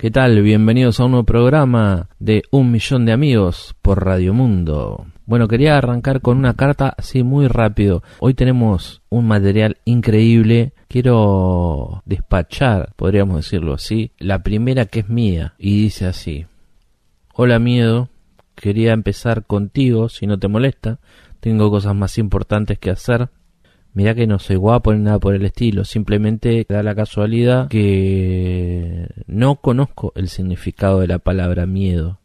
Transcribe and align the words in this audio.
¿Qué 0.00 0.10
tal? 0.10 0.40
Bienvenidos 0.40 0.98
a 0.98 1.04
un 1.04 1.10
nuevo 1.10 1.26
programa 1.26 2.08
de 2.18 2.42
Un 2.50 2.70
Millón 2.70 3.04
de 3.04 3.12
Amigos 3.12 3.76
por 3.82 4.02
Radio 4.02 4.32
Mundo. 4.32 5.04
Bueno, 5.26 5.46
quería 5.46 5.76
arrancar 5.76 6.22
con 6.22 6.38
una 6.38 6.54
carta 6.54 6.94
así 6.96 7.22
muy 7.22 7.48
rápido. 7.48 8.02
Hoy 8.18 8.32
tenemos 8.32 9.02
un 9.10 9.28
material 9.28 9.76
increíble. 9.84 10.72
Quiero 10.88 12.02
despachar, 12.06 12.94
podríamos 12.96 13.36
decirlo 13.36 13.74
así, 13.74 14.12
la 14.18 14.42
primera 14.42 14.86
que 14.86 15.00
es 15.00 15.10
mía 15.10 15.52
y 15.58 15.82
dice 15.82 16.06
así. 16.06 16.46
Hola 17.34 17.58
miedo, 17.58 18.08
quería 18.54 18.94
empezar 18.94 19.44
contigo, 19.44 20.08
si 20.08 20.26
no 20.26 20.38
te 20.38 20.48
molesta. 20.48 20.98
Tengo 21.40 21.70
cosas 21.70 21.94
más 21.94 22.16
importantes 22.16 22.78
que 22.78 22.88
hacer. 22.88 23.28
Mirá 23.92 24.14
que 24.14 24.26
no 24.26 24.38
soy 24.38 24.56
guapo 24.56 24.92
ni 24.92 25.00
nada 25.00 25.18
por 25.18 25.34
el 25.34 25.44
estilo, 25.44 25.84
simplemente 25.84 26.64
da 26.68 26.82
la 26.82 26.94
casualidad 26.94 27.68
que 27.68 29.08
no 29.26 29.56
conozco 29.56 30.12
el 30.14 30.28
significado 30.28 31.00
de 31.00 31.08
la 31.08 31.18
palabra 31.18 31.66
miedo. 31.66 32.18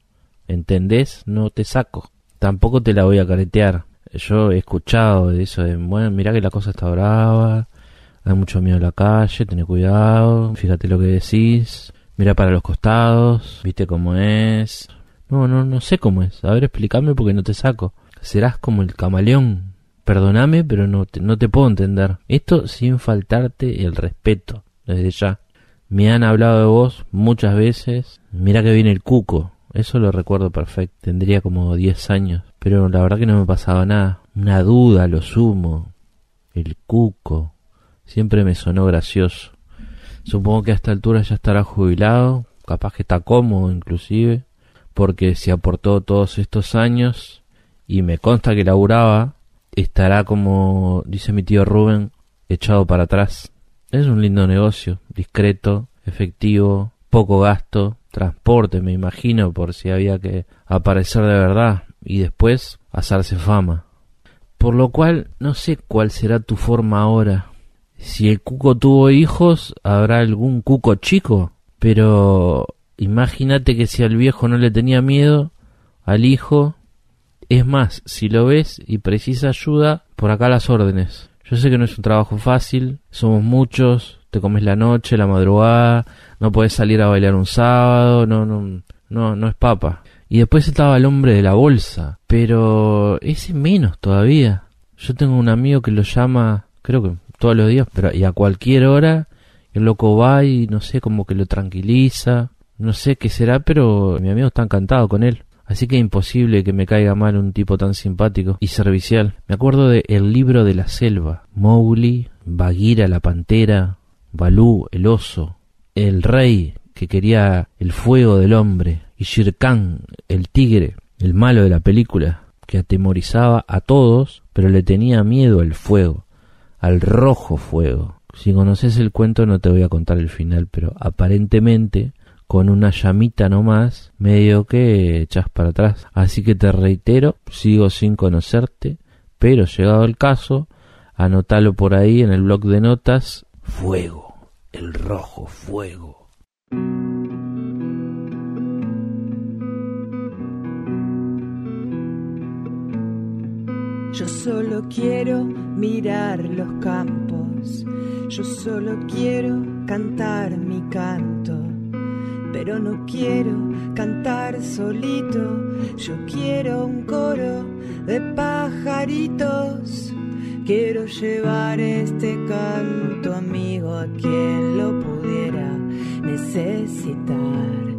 ¿Entendés? 0.47 1.23
No 1.25 1.49
te 1.49 1.63
saco. 1.63 2.11
Tampoco 2.37 2.83
te 2.83 2.93
la 2.93 3.05
voy 3.05 3.17
a 3.17 3.25
caretear. 3.25 3.85
Yo 4.13 4.51
he 4.51 4.59
escuchado 4.59 5.29
de 5.29 5.43
eso 5.43 5.63
de, 5.63 5.75
bueno, 5.75 6.11
mirá 6.11 6.31
que 6.31 6.41
la 6.41 6.51
cosa 6.51 6.69
está 6.69 6.87
brava, 6.89 7.67
hay 8.23 8.33
mucho 8.35 8.61
miedo 8.61 8.77
en 8.77 8.83
la 8.83 8.91
calle, 8.91 9.45
ten 9.45 9.65
cuidado, 9.65 10.53
fíjate 10.55 10.87
lo 10.87 10.99
que 10.99 11.05
decís, 11.05 11.91
mira 12.15 12.33
para 12.33 12.51
los 12.51 12.61
costados, 12.61 13.61
viste 13.63 13.87
cómo 13.87 14.15
es. 14.15 14.87
No, 15.29 15.47
no, 15.47 15.65
no 15.65 15.81
sé 15.81 15.97
cómo 15.97 16.21
es. 16.21 16.43
A 16.43 16.51
ver, 16.51 16.65
explícame 16.65 17.15
porque 17.15 17.33
no 17.33 17.43
te 17.43 17.53
saco. 17.53 17.93
Serás 18.21 18.57
como 18.57 18.83
el 18.83 18.95
camaleón 18.95 19.74
Perdóname, 20.05 20.63
pero 20.63 20.87
no 20.87 21.07
te, 21.07 21.19
no 21.19 21.35
te 21.35 21.49
puedo 21.49 21.67
entender. 21.67 22.17
Esto 22.27 22.67
sin 22.67 22.99
faltarte 22.99 23.85
el 23.85 23.95
respeto, 23.95 24.63
desde 24.85 25.09
ya. 25.09 25.39
Me 25.89 26.11
han 26.11 26.23
hablado 26.23 26.59
de 26.59 26.65
vos 26.65 27.05
muchas 27.11 27.55
veces. 27.55 28.21
Mira 28.31 28.61
que 28.61 28.71
viene 28.71 28.91
el 28.91 29.01
cuco. 29.01 29.51
Eso 29.73 29.97
lo 29.97 30.11
recuerdo 30.11 30.51
perfecto. 30.51 30.95
Tendría 31.01 31.41
como 31.41 31.75
10 31.75 32.09
años. 32.11 32.43
Pero 32.59 32.87
la 32.87 33.01
verdad 33.01 33.17
que 33.17 33.25
no 33.25 33.39
me 33.39 33.45
pasaba 33.47 33.85
nada. 33.85 34.21
Una 34.35 34.61
duda, 34.61 35.07
lo 35.07 35.23
sumo. 35.23 35.91
El 36.53 36.77
cuco. 36.85 37.53
Siempre 38.05 38.43
me 38.43 38.53
sonó 38.53 38.85
gracioso. 38.85 39.51
Supongo 40.23 40.63
que 40.63 40.71
a 40.71 40.75
esta 40.75 40.91
altura 40.91 41.23
ya 41.23 41.35
estará 41.35 41.63
jubilado. 41.63 42.45
Capaz 42.65 42.93
que 42.93 43.01
está 43.01 43.21
cómodo 43.21 43.71
inclusive. 43.71 44.43
Porque 44.93 45.33
se 45.33 45.51
aportó 45.51 46.01
todos 46.01 46.37
estos 46.37 46.75
años. 46.75 47.43
Y 47.87 48.03
me 48.03 48.19
consta 48.19 48.53
que 48.53 48.63
laburaba 48.63 49.35
estará 49.81 50.23
como 50.23 51.03
dice 51.05 51.33
mi 51.33 51.43
tío 51.43 51.65
Rubén, 51.65 52.11
echado 52.49 52.85
para 52.85 53.03
atrás. 53.03 53.51
Es 53.91 54.07
un 54.07 54.21
lindo 54.21 54.47
negocio, 54.47 54.99
discreto, 55.09 55.87
efectivo, 56.05 56.91
poco 57.09 57.39
gasto, 57.39 57.97
transporte, 58.11 58.81
me 58.81 58.91
imagino, 58.91 59.51
por 59.51 59.73
si 59.73 59.89
había 59.89 60.19
que 60.19 60.45
aparecer 60.65 61.23
de 61.23 61.39
verdad 61.39 61.83
y 62.03 62.19
después 62.19 62.79
hacerse 62.91 63.35
fama. 63.35 63.85
Por 64.57 64.75
lo 64.75 64.89
cual, 64.89 65.29
no 65.39 65.53
sé 65.53 65.77
cuál 65.77 66.11
será 66.11 66.39
tu 66.39 66.55
forma 66.55 67.01
ahora. 67.01 67.51
Si 67.97 68.29
el 68.29 68.41
cuco 68.41 68.75
tuvo 68.75 69.09
hijos, 69.09 69.73
habrá 69.83 70.19
algún 70.19 70.61
cuco 70.61 70.95
chico, 70.95 71.51
pero 71.79 72.67
imagínate 72.97 73.75
que 73.75 73.87
si 73.87 74.03
al 74.03 74.15
viejo 74.15 74.47
no 74.47 74.57
le 74.57 74.71
tenía 74.71 75.01
miedo, 75.01 75.51
al 76.03 76.25
hijo 76.25 76.75
es 77.49 77.65
más, 77.65 78.01
si 78.05 78.29
lo 78.29 78.45
ves 78.45 78.81
y 78.85 78.99
precisa 78.99 79.49
ayuda, 79.49 80.03
por 80.15 80.31
acá 80.31 80.49
las 80.49 80.69
órdenes. 80.69 81.29
Yo 81.43 81.57
sé 81.57 81.69
que 81.69 81.77
no 81.77 81.85
es 81.85 81.97
un 81.97 82.01
trabajo 82.03 82.37
fácil, 82.37 82.99
somos 83.11 83.43
muchos, 83.43 84.19
te 84.31 84.41
comes 84.41 84.63
la 84.63 84.75
noche, 84.75 85.17
la 85.17 85.27
madrugada, 85.27 86.05
no 86.39 86.51
puedes 86.51 86.73
salir 86.73 87.01
a 87.01 87.07
bailar 87.07 87.35
un 87.35 87.45
sábado, 87.45 88.25
no, 88.25 88.45
no, 88.45 88.81
no, 89.09 89.35
no 89.35 89.47
es 89.47 89.55
papa. 89.55 90.03
Y 90.27 90.39
después 90.39 90.67
estaba 90.67 90.97
el 90.97 91.05
hombre 91.05 91.33
de 91.33 91.43
la 91.43 91.53
bolsa, 91.53 92.19
pero 92.27 93.21
ese 93.21 93.53
menos 93.53 93.99
todavía. 93.99 94.63
Yo 94.97 95.13
tengo 95.13 95.37
un 95.37 95.49
amigo 95.49 95.81
que 95.81 95.91
lo 95.91 96.01
llama, 96.01 96.65
creo 96.81 97.03
que 97.03 97.11
todos 97.37 97.55
los 97.55 97.69
días, 97.69 97.87
pero 97.93 98.13
y 98.13 98.23
a 98.23 98.31
cualquier 98.31 98.85
hora, 98.85 99.27
el 99.73 99.85
loco 99.85 100.17
va 100.17 100.43
y 100.43 100.67
no 100.67 100.81
sé, 100.81 100.99
como 100.99 101.25
que 101.25 101.35
lo 101.35 101.45
tranquiliza, 101.45 102.49
no 102.77 102.91
sé 102.91 103.15
qué 103.15 103.29
será, 103.29 103.59
pero 103.59 104.17
mi 104.19 104.29
amigo 104.29 104.47
está 104.47 104.63
encantado 104.63 105.07
con 105.07 105.23
él. 105.23 105.44
Así 105.65 105.87
que 105.87 105.97
imposible 105.97 106.63
que 106.63 106.73
me 106.73 106.85
caiga 106.85 107.15
mal 107.15 107.37
un 107.37 107.51
tipo 107.51 107.77
tan 107.77 107.93
simpático 107.93 108.57
y 108.59 108.67
servicial. 108.67 109.35
Me 109.47 109.55
acuerdo 109.55 109.89
de 109.89 110.03
El 110.07 110.31
libro 110.31 110.63
de 110.63 110.75
la 110.75 110.87
selva, 110.87 111.47
Mowgli, 111.53 112.29
Bagheera 112.45 113.07
la 113.07 113.19
pantera, 113.19 113.97
Balú 114.31 114.87
el 114.91 115.07
oso, 115.07 115.57
el 115.95 116.21
rey 116.21 116.75
que 116.93 117.07
quería 117.07 117.69
el 117.79 117.91
fuego 117.91 118.37
del 118.37 118.53
hombre 118.53 119.01
y 119.17 119.23
Shere 119.23 119.53
Khan 119.53 120.01
el 120.27 120.49
tigre, 120.49 120.95
el 121.19 121.33
malo 121.33 121.63
de 121.63 121.69
la 121.69 121.79
película, 121.79 122.43
que 122.67 122.79
atemorizaba 122.79 123.65
a 123.67 123.81
todos, 123.81 124.43
pero 124.53 124.69
le 124.69 124.83
tenía 124.83 125.23
miedo 125.23 125.61
al 125.61 125.73
fuego, 125.73 126.25
al 126.79 127.01
rojo 127.01 127.57
fuego. 127.57 128.21
Si 128.33 128.53
conoces 128.53 128.97
el 128.97 129.11
cuento 129.11 129.45
no 129.45 129.59
te 129.59 129.69
voy 129.69 129.83
a 129.83 129.89
contar 129.89 130.17
el 130.17 130.29
final, 130.29 130.67
pero 130.67 130.93
aparentemente 130.99 132.13
con 132.47 132.69
una 132.69 132.91
llamita 132.91 133.49
nomás, 133.49 134.13
medio 134.17 134.65
que 134.65 135.21
echas 135.21 135.49
para 135.49 135.69
atrás. 135.69 136.07
Así 136.13 136.43
que 136.43 136.55
te 136.55 136.71
reitero, 136.71 137.37
sigo 137.49 137.89
sin 137.89 138.15
conocerte, 138.15 138.97
pero 139.39 139.65
llegado 139.65 140.03
el 140.05 140.17
caso, 140.17 140.67
anótalo 141.13 141.73
por 141.73 141.95
ahí 141.95 142.21
en 142.21 142.31
el 142.31 142.43
blog 142.43 142.65
de 142.65 142.81
notas, 142.81 143.45
fuego, 143.61 144.51
el 144.71 144.93
rojo 144.93 145.45
fuego. 145.47 146.29
Yo 154.13 154.29
solo 154.29 154.87
quiero 154.87 155.43
mirar 155.43 156.39
los 156.39 156.81
campos, 156.81 157.85
yo 158.29 158.43
solo 158.45 158.97
quiero 159.07 159.61
cantar 159.85 160.55
mi 160.57 160.81
canto 160.89 161.64
pero 162.55 162.79
no 162.79 163.05
quiero 163.05 163.51
cantar 163.95 164.63
solito, 164.63 165.41
yo 165.97 166.13
quiero 166.25 166.85
un 166.85 167.03
coro 167.03 167.65
de 168.05 168.21
pajaritos. 168.33 170.13
Quiero 170.65 171.05
llevar 171.05 171.81
este 171.81 172.33
canto 172.47 173.35
amigo 173.35 173.93
a 173.93 174.05
quien 174.05 174.77
lo 174.77 174.97
pudiera 175.01 175.67
necesitar. 176.23 177.84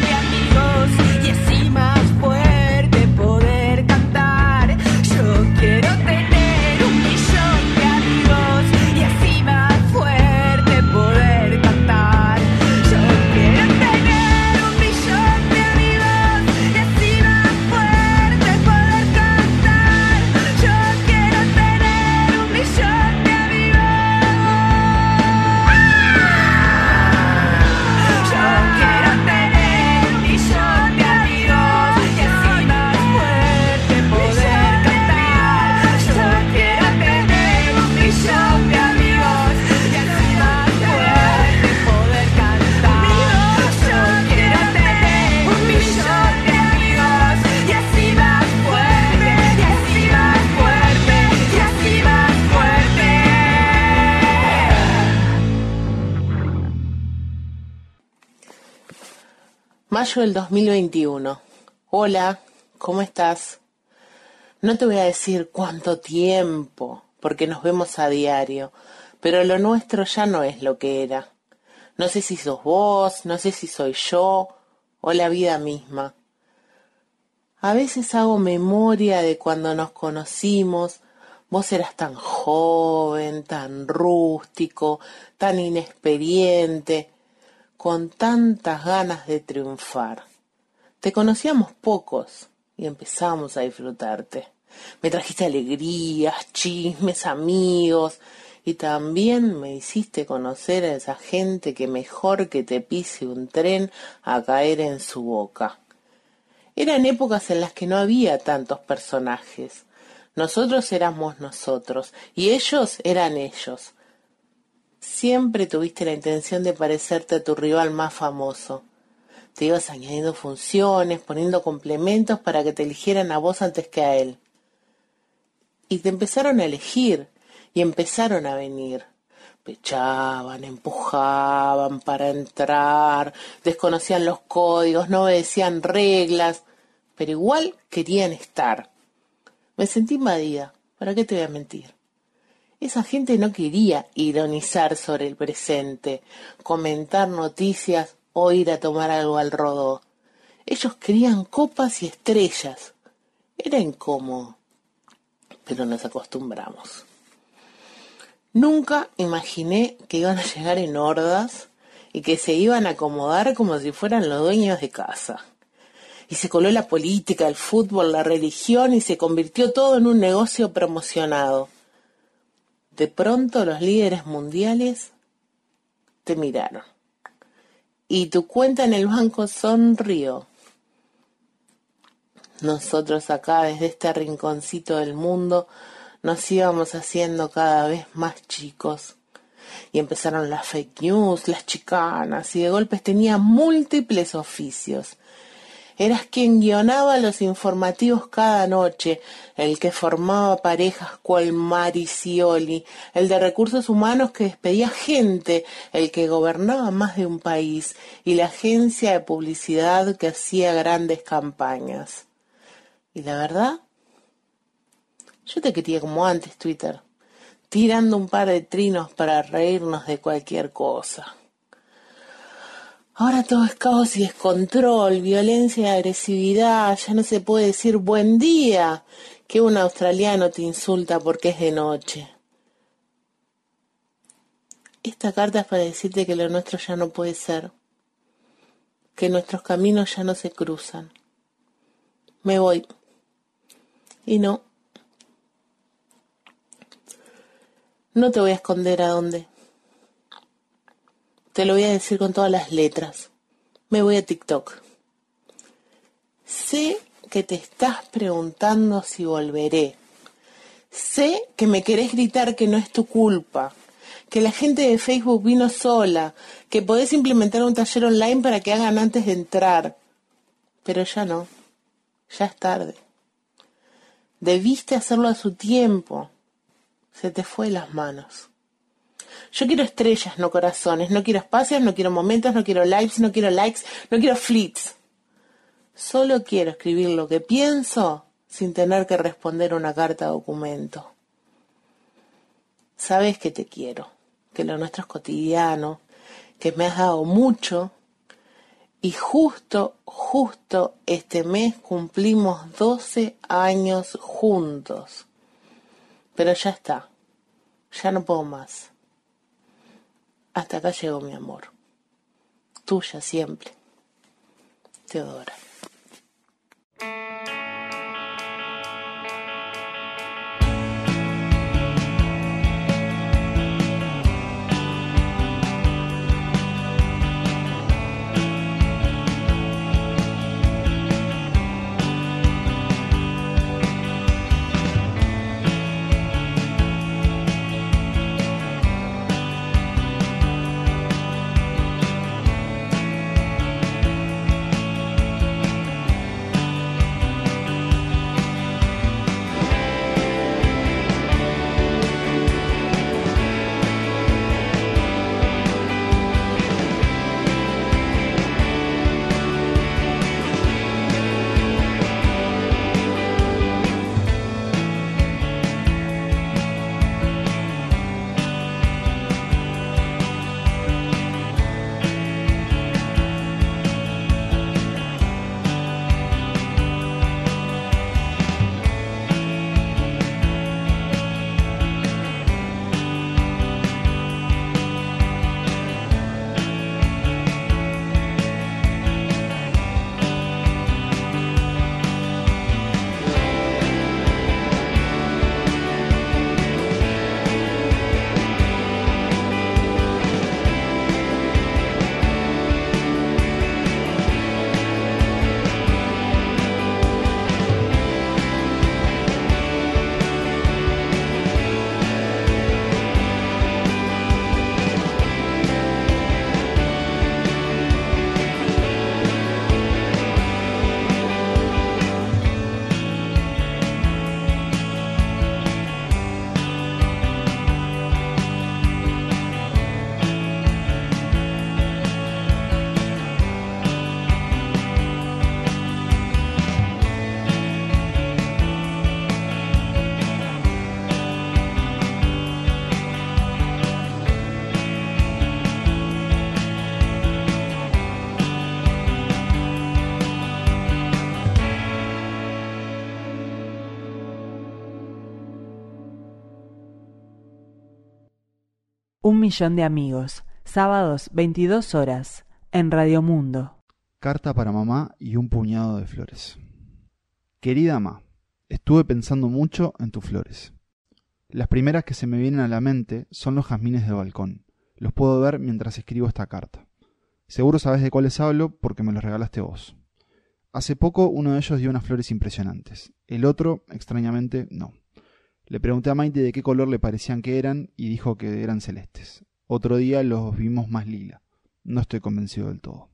Mayo 60.01 60.21
del 60.23 60.33
2021. 60.33 61.41
Hola, 61.91 62.39
¿cómo 62.79 63.03
estás? 63.03 63.59
No 64.59 64.75
te 64.75 64.87
voy 64.87 64.97
a 64.97 65.03
decir 65.03 65.51
cuánto 65.53 65.99
tiempo, 65.99 67.03
porque 67.19 67.45
nos 67.45 67.61
vemos 67.61 67.99
a 67.99 68.09
diario, 68.09 68.71
pero 69.19 69.43
lo 69.43 69.59
nuestro 69.59 70.03
ya 70.05 70.25
no 70.25 70.41
es 70.41 70.63
lo 70.63 70.79
que 70.79 71.03
era. 71.03 71.29
No 71.97 72.07
sé 72.07 72.23
si 72.23 72.35
sos 72.35 72.63
vos, 72.63 73.27
no 73.27 73.37
sé 73.37 73.51
si 73.51 73.67
soy 73.67 73.93
yo 73.93 74.47
o 75.01 75.13
la 75.13 75.29
vida 75.29 75.59
misma. 75.59 76.15
A 77.59 77.73
veces 77.75 78.15
hago 78.15 78.39
memoria 78.39 79.21
de 79.21 79.37
cuando 79.37 79.75
nos 79.75 79.91
conocimos, 79.91 81.01
vos 81.51 81.71
eras 81.71 81.95
tan 81.95 82.15
joven, 82.15 83.43
tan 83.43 83.87
rústico, 83.87 84.99
tan 85.37 85.59
inexperiente, 85.59 87.10
con 87.81 88.09
tantas 88.09 88.85
ganas 88.85 89.25
de 89.25 89.39
triunfar. 89.39 90.25
Te 90.99 91.11
conocíamos 91.11 91.71
pocos 91.71 92.47
y 92.77 92.85
empezamos 92.85 93.57
a 93.57 93.61
disfrutarte. 93.61 94.49
Me 95.01 95.09
trajiste 95.09 95.45
alegrías, 95.45 96.53
chismes, 96.53 97.25
amigos, 97.25 98.19
y 98.63 98.75
también 98.75 99.59
me 99.59 99.73
hiciste 99.73 100.27
conocer 100.27 100.83
a 100.83 100.93
esa 100.93 101.15
gente 101.15 101.73
que 101.73 101.87
mejor 101.87 102.49
que 102.49 102.61
te 102.61 102.81
pise 102.81 103.25
un 103.25 103.47
tren 103.47 103.89
a 104.21 104.43
caer 104.43 104.79
en 104.79 104.99
su 104.99 105.23
boca. 105.23 105.79
Eran 106.75 107.07
épocas 107.07 107.49
en 107.49 107.61
las 107.61 107.73
que 107.73 107.87
no 107.87 107.97
había 107.97 108.37
tantos 108.37 108.77
personajes. 108.81 109.85
Nosotros 110.35 110.91
éramos 110.91 111.39
nosotros 111.39 112.13
y 112.35 112.51
ellos 112.51 112.97
eran 113.03 113.37
ellos. 113.37 113.93
Siempre 115.01 115.65
tuviste 115.65 116.05
la 116.05 116.13
intención 116.13 116.63
de 116.63 116.73
parecerte 116.73 117.35
a 117.35 117.43
tu 117.43 117.55
rival 117.55 117.89
más 117.89 118.13
famoso. 118.13 118.83
Te 119.55 119.65
ibas 119.65 119.89
añadiendo 119.89 120.35
funciones, 120.35 121.19
poniendo 121.19 121.63
complementos 121.63 122.39
para 122.39 122.63
que 122.63 122.71
te 122.71 122.83
eligieran 122.83 123.31
a 123.31 123.39
vos 123.39 123.63
antes 123.63 123.87
que 123.87 124.03
a 124.03 124.15
él. 124.15 124.37
Y 125.89 125.99
te 125.99 126.09
empezaron 126.09 126.59
a 126.59 126.65
elegir 126.65 127.27
y 127.73 127.81
empezaron 127.81 128.45
a 128.45 128.55
venir. 128.55 129.03
Pechaban, 129.63 130.63
empujaban 130.63 131.99
para 131.99 132.29
entrar, 132.29 133.33
desconocían 133.63 134.23
los 134.23 134.39
códigos, 134.41 135.09
no 135.09 135.23
obedecían 135.23 135.81
reglas, 135.81 136.63
pero 137.15 137.31
igual 137.31 137.75
querían 137.89 138.33
estar. 138.33 138.91
Me 139.77 139.87
sentí 139.87 140.15
invadida, 140.15 140.73
¿para 140.97 141.15
qué 141.15 141.25
te 141.25 141.35
voy 141.35 141.43
a 141.43 141.47
mentir? 141.47 142.00
Esa 142.81 143.03
gente 143.03 143.37
no 143.37 143.53
quería 143.53 144.07
ironizar 144.15 144.97
sobre 144.97 145.27
el 145.27 145.35
presente, 145.35 146.23
comentar 146.63 147.27
noticias 147.27 148.15
o 148.33 148.51
ir 148.51 148.71
a 148.71 148.79
tomar 148.79 149.11
algo 149.11 149.37
al 149.37 149.51
rodó. 149.51 150.01
Ellos 150.65 150.95
querían 150.95 151.45
copas 151.45 152.01
y 152.01 152.07
estrellas. 152.07 152.93
Era 153.55 153.77
incómodo, 153.77 154.57
pero 155.63 155.85
nos 155.85 156.03
acostumbramos. 156.05 157.05
Nunca 158.51 159.09
imaginé 159.17 159.95
que 160.07 160.17
iban 160.17 160.39
a 160.39 160.43
llegar 160.43 160.79
en 160.79 160.97
hordas 160.97 161.67
y 162.13 162.21
que 162.21 162.35
se 162.35 162.53
iban 162.53 162.87
a 162.87 162.91
acomodar 162.91 163.53
como 163.53 163.77
si 163.77 163.91
fueran 163.91 164.27
los 164.27 164.41
dueños 164.41 164.81
de 164.81 164.89
casa. 164.89 165.45
Y 166.29 166.35
se 166.35 166.49
coló 166.49 166.71
la 166.71 166.87
política, 166.87 167.47
el 167.47 167.55
fútbol, 167.55 168.11
la 168.11 168.23
religión 168.23 168.95
y 168.95 169.01
se 169.01 169.19
convirtió 169.19 169.71
todo 169.71 169.97
en 169.97 170.07
un 170.07 170.19
negocio 170.19 170.73
promocionado. 170.73 171.69
De 172.91 173.07
pronto 173.07 173.65
los 173.65 173.81
líderes 173.81 174.25
mundiales 174.25 175.11
te 176.23 176.35
miraron. 176.35 176.83
Y 178.07 178.27
tu 178.27 178.45
cuenta 178.45 178.83
en 178.83 178.93
el 178.93 179.07
banco 179.07 179.47
sonrió. 179.47 180.47
Nosotros 182.61 183.29
acá, 183.29 183.63
desde 183.63 183.87
este 183.87 184.13
rinconcito 184.13 184.97
del 184.97 185.13
mundo, 185.13 185.67
nos 186.21 186.51
íbamos 186.51 186.93
haciendo 186.93 187.49
cada 187.49 187.87
vez 187.87 188.05
más 188.13 188.45
chicos. 188.47 189.15
Y 189.91 189.99
empezaron 189.99 190.49
las 190.49 190.67
fake 190.67 191.01
news, 191.01 191.47
las 191.47 191.65
chicanas, 191.65 192.55
y 192.55 192.63
de 192.63 192.69
golpes 192.69 193.01
tenía 193.01 193.37
múltiples 193.37 194.35
oficios. 194.35 195.17
Eras 195.97 196.25
quien 196.29 196.61
guionaba 196.61 197.17
los 197.17 197.41
informativos 197.41 198.27
cada 198.27 198.65
noche, 198.67 199.21
el 199.55 199.79
que 199.79 199.91
formaba 199.91 200.57
parejas 200.57 201.09
cual 201.21 201.53
Maricioli, 201.53 202.85
el 203.13 203.27
de 203.27 203.39
recursos 203.39 203.89
humanos 203.89 204.31
que 204.31 204.45
despedía 204.45 204.89
gente, 204.89 205.65
el 205.93 206.11
que 206.11 206.27
gobernaba 206.27 206.91
más 206.91 207.17
de 207.17 207.25
un 207.25 207.39
país, 207.39 207.95
y 208.23 208.35
la 208.35 208.45
agencia 208.45 209.11
de 209.11 209.19
publicidad 209.19 210.15
que 210.17 210.27
hacía 210.27 210.73
grandes 210.73 211.21
campañas. 211.23 212.25
Y 213.13 213.23
la 213.23 213.37
verdad, 213.37 213.79
yo 215.45 215.61
te 215.61 215.73
quería 215.73 215.99
como 215.99 216.25
antes, 216.25 216.57
Twitter, 216.57 217.01
tirando 217.69 218.17
un 218.17 218.29
par 218.29 218.47
de 218.47 218.61
trinos 218.61 219.11
para 219.13 219.41
reírnos 219.41 220.07
de 220.07 220.17
cualquier 220.19 220.71
cosa. 220.71 221.35
Ahora 223.13 223.43
todo 223.43 223.65
es 223.65 223.75
caos 223.75 224.15
y 224.17 224.21
descontrol, 224.21 225.21
violencia 225.21 225.83
y 225.83 225.97
agresividad, 225.97 226.97
ya 226.97 227.13
no 227.13 227.23
se 227.23 227.41
puede 227.41 227.67
decir 227.67 227.97
buen 227.97 228.39
día 228.39 229.03
que 229.47 229.61
un 229.61 229.77
australiano 229.77 230.49
te 230.49 230.61
insulta 230.61 231.19
porque 231.19 231.49
es 231.49 231.59
de 231.59 231.71
noche. 231.71 232.29
Esta 235.03 235.31
carta 235.33 235.61
es 235.61 235.65
para 235.65 235.83
decirte 235.83 236.25
que 236.25 236.35
lo 236.35 236.47
nuestro 236.49 236.79
ya 236.79 236.95
no 236.95 237.09
puede 237.09 237.33
ser, 237.33 237.71
que 239.15 239.29
nuestros 239.29 239.61
caminos 239.61 240.15
ya 240.15 240.23
no 240.23 240.35
se 240.35 240.51
cruzan. 240.51 241.11
Me 242.43 242.59
voy. 242.59 242.87
Y 244.25 244.39
no, 244.39 244.61
No 248.13 248.29
te 248.29 248.41
voy 248.41 248.51
a 248.51 248.55
esconder 248.55 249.01
a 249.01 249.07
dónde. 249.07 249.47
Te 251.53 251.65
lo 251.65 251.73
voy 251.73 251.83
a 251.83 251.91
decir 251.91 252.17
con 252.17 252.33
todas 252.33 252.49
las 252.49 252.71
letras. 252.71 253.29
Me 253.89 254.01
voy 254.01 254.15
a 254.15 254.25
TikTok. 254.25 254.81
Sé 256.45 256.97
que 257.29 257.43
te 257.43 257.55
estás 257.55 258.05
preguntando 258.09 259.03
si 259.03 259.25
volveré. 259.25 259.95
Sé 260.91 261.43
que 261.55 261.67
me 261.67 261.83
querés 261.83 262.13
gritar 262.13 262.55
que 262.55 262.67
no 262.67 262.77
es 262.77 262.91
tu 262.91 263.05
culpa, 263.05 263.73
que 264.29 264.41
la 264.41 264.51
gente 264.51 264.83
de 264.89 264.97
Facebook 264.97 265.43
vino 265.43 265.69
sola, 265.69 266.33
que 266.69 266.81
podés 266.81 267.13
implementar 267.13 267.63
un 267.63 267.73
taller 267.73 268.05
online 268.05 268.41
para 268.41 268.59
que 268.59 268.73
hagan 268.73 268.97
antes 268.97 269.25
de 269.25 269.33
entrar. 269.33 269.97
Pero 270.83 271.03
ya 271.03 271.25
no, 271.25 271.47
ya 272.37 272.45
es 272.45 272.55
tarde. 272.55 272.95
Debiste 274.39 274.95
hacerlo 274.95 275.27
a 275.27 275.35
su 275.35 275.53
tiempo 275.53 276.29
se 277.13 277.29
te 277.29 277.43
fue 277.43 277.69
las 277.69 277.93
manos. 277.93 278.50
Yo 279.51 279.67
quiero 279.67 279.83
estrellas, 279.83 280.37
no 280.37 280.49
corazones. 280.51 281.09
No 281.11 281.23
quiero 281.23 281.39
espacios, 281.39 281.81
no 281.81 281.93
quiero 281.93 282.11
momentos, 282.11 282.53
no 282.53 282.63
quiero 282.63 282.85
likes, 282.85 283.15
no 283.19 283.31
quiero 283.31 283.49
likes, 283.49 283.81
no 284.09 284.19
quiero 284.19 284.35
flits. 284.35 284.95
Solo 285.95 286.43
quiero 286.43 286.71
escribir 286.71 287.09
lo 287.09 287.27
que 287.27 287.41
pienso 287.41 288.25
sin 288.47 288.73
tener 288.73 289.07
que 289.07 289.17
responder 289.17 289.73
una 289.73 289.93
carta 289.93 290.27
documento. 290.27 291.11
Sabes 292.97 293.37
que 293.37 293.51
te 293.51 293.65
quiero, 293.65 294.09
que 294.53 294.63
lo 294.63 294.77
nuestro 294.77 295.01
es 295.01 295.07
cotidiano, 295.07 296.01
que 296.59 296.71
me 296.73 296.85
has 296.85 296.97
dado 296.97 297.23
mucho 297.23 297.91
y 299.01 299.11
justo, 299.11 299.95
justo 300.05 300.93
este 301.07 301.43
mes 301.43 301.75
cumplimos 301.77 302.77
12 302.77 303.35
años 303.47 304.17
juntos. 304.21 305.25
Pero 306.35 306.53
ya 306.53 306.69
está, 306.69 307.09
ya 308.03 308.11
no 308.11 308.23
puedo 308.23 308.43
más. 308.43 308.90
Hasta 310.53 310.77
acá 310.77 310.91
llegó 310.91 311.21
mi 311.21 311.33
amor. 311.33 311.71
Tuya 312.85 313.21
siempre. 313.21 313.71
Teodora. 315.07 315.53
Un 459.23 459.39
millón 459.39 459.75
de 459.75 459.83
amigos, 459.83 460.43
sábados 460.63 461.29
22 461.31 461.93
horas, 461.93 462.43
en 462.71 462.89
Radio 462.89 463.21
Mundo. 463.21 463.77
Carta 464.19 464.51
para 464.55 464.71
mamá 464.71 465.13
y 465.19 465.35
un 465.35 465.47
puñado 465.47 465.99
de 465.99 466.07
flores. 466.07 466.57
Querida 467.59 467.99
mamá, 467.99 468.23
estuve 468.67 469.05
pensando 469.05 469.47
mucho 469.47 469.93
en 469.99 470.09
tus 470.09 470.25
flores. 470.25 470.73
Las 471.49 471.67
primeras 471.67 472.03
que 472.03 472.15
se 472.15 472.25
me 472.25 472.39
vienen 472.39 472.61
a 472.61 472.67
la 472.67 472.81
mente 472.81 473.27
son 473.29 473.53
los 473.53 473.67
jazmines 473.67 474.07
de 474.07 474.13
balcón. 474.13 474.65
Los 474.95 475.13
puedo 475.13 475.39
ver 475.39 475.59
mientras 475.59 475.99
escribo 475.99 476.27
esta 476.27 476.47
carta. 476.47 476.87
Seguro 477.47 477.77
sabes 477.77 478.01
de 478.01 478.09
cuáles 478.09 478.39
hablo 478.39 478.75
porque 478.75 479.03
me 479.03 479.13
los 479.13 479.23
regalaste 479.23 479.61
vos. 479.61 479.95
Hace 480.73 480.95
poco 480.95 481.27
uno 481.27 481.51
de 481.51 481.59
ellos 481.59 481.77
dio 481.77 481.91
unas 481.91 482.05
flores 482.05 482.31
impresionantes. 482.31 483.13
El 483.27 483.45
otro, 483.45 483.85
extrañamente, 483.89 484.67
no. 484.71 484.93
Le 485.71 485.79
pregunté 485.79 486.09
a 486.09 486.15
Maite 486.15 486.41
de 486.41 486.51
qué 486.51 486.63
color 486.63 486.89
le 486.89 486.99
parecían 486.99 487.41
que 487.41 487.57
eran 487.57 487.91
y 487.95 488.09
dijo 488.09 488.35
que 488.35 488.61
eran 488.61 488.81
celestes. 488.81 489.45
Otro 489.67 489.95
día 489.95 490.21
los 490.21 490.57
vimos 490.57 490.89
más 490.89 491.07
lila. 491.07 491.43
No 491.85 492.01
estoy 492.01 492.19
convencido 492.19 492.67
del 492.67 492.81
todo. 492.81 493.09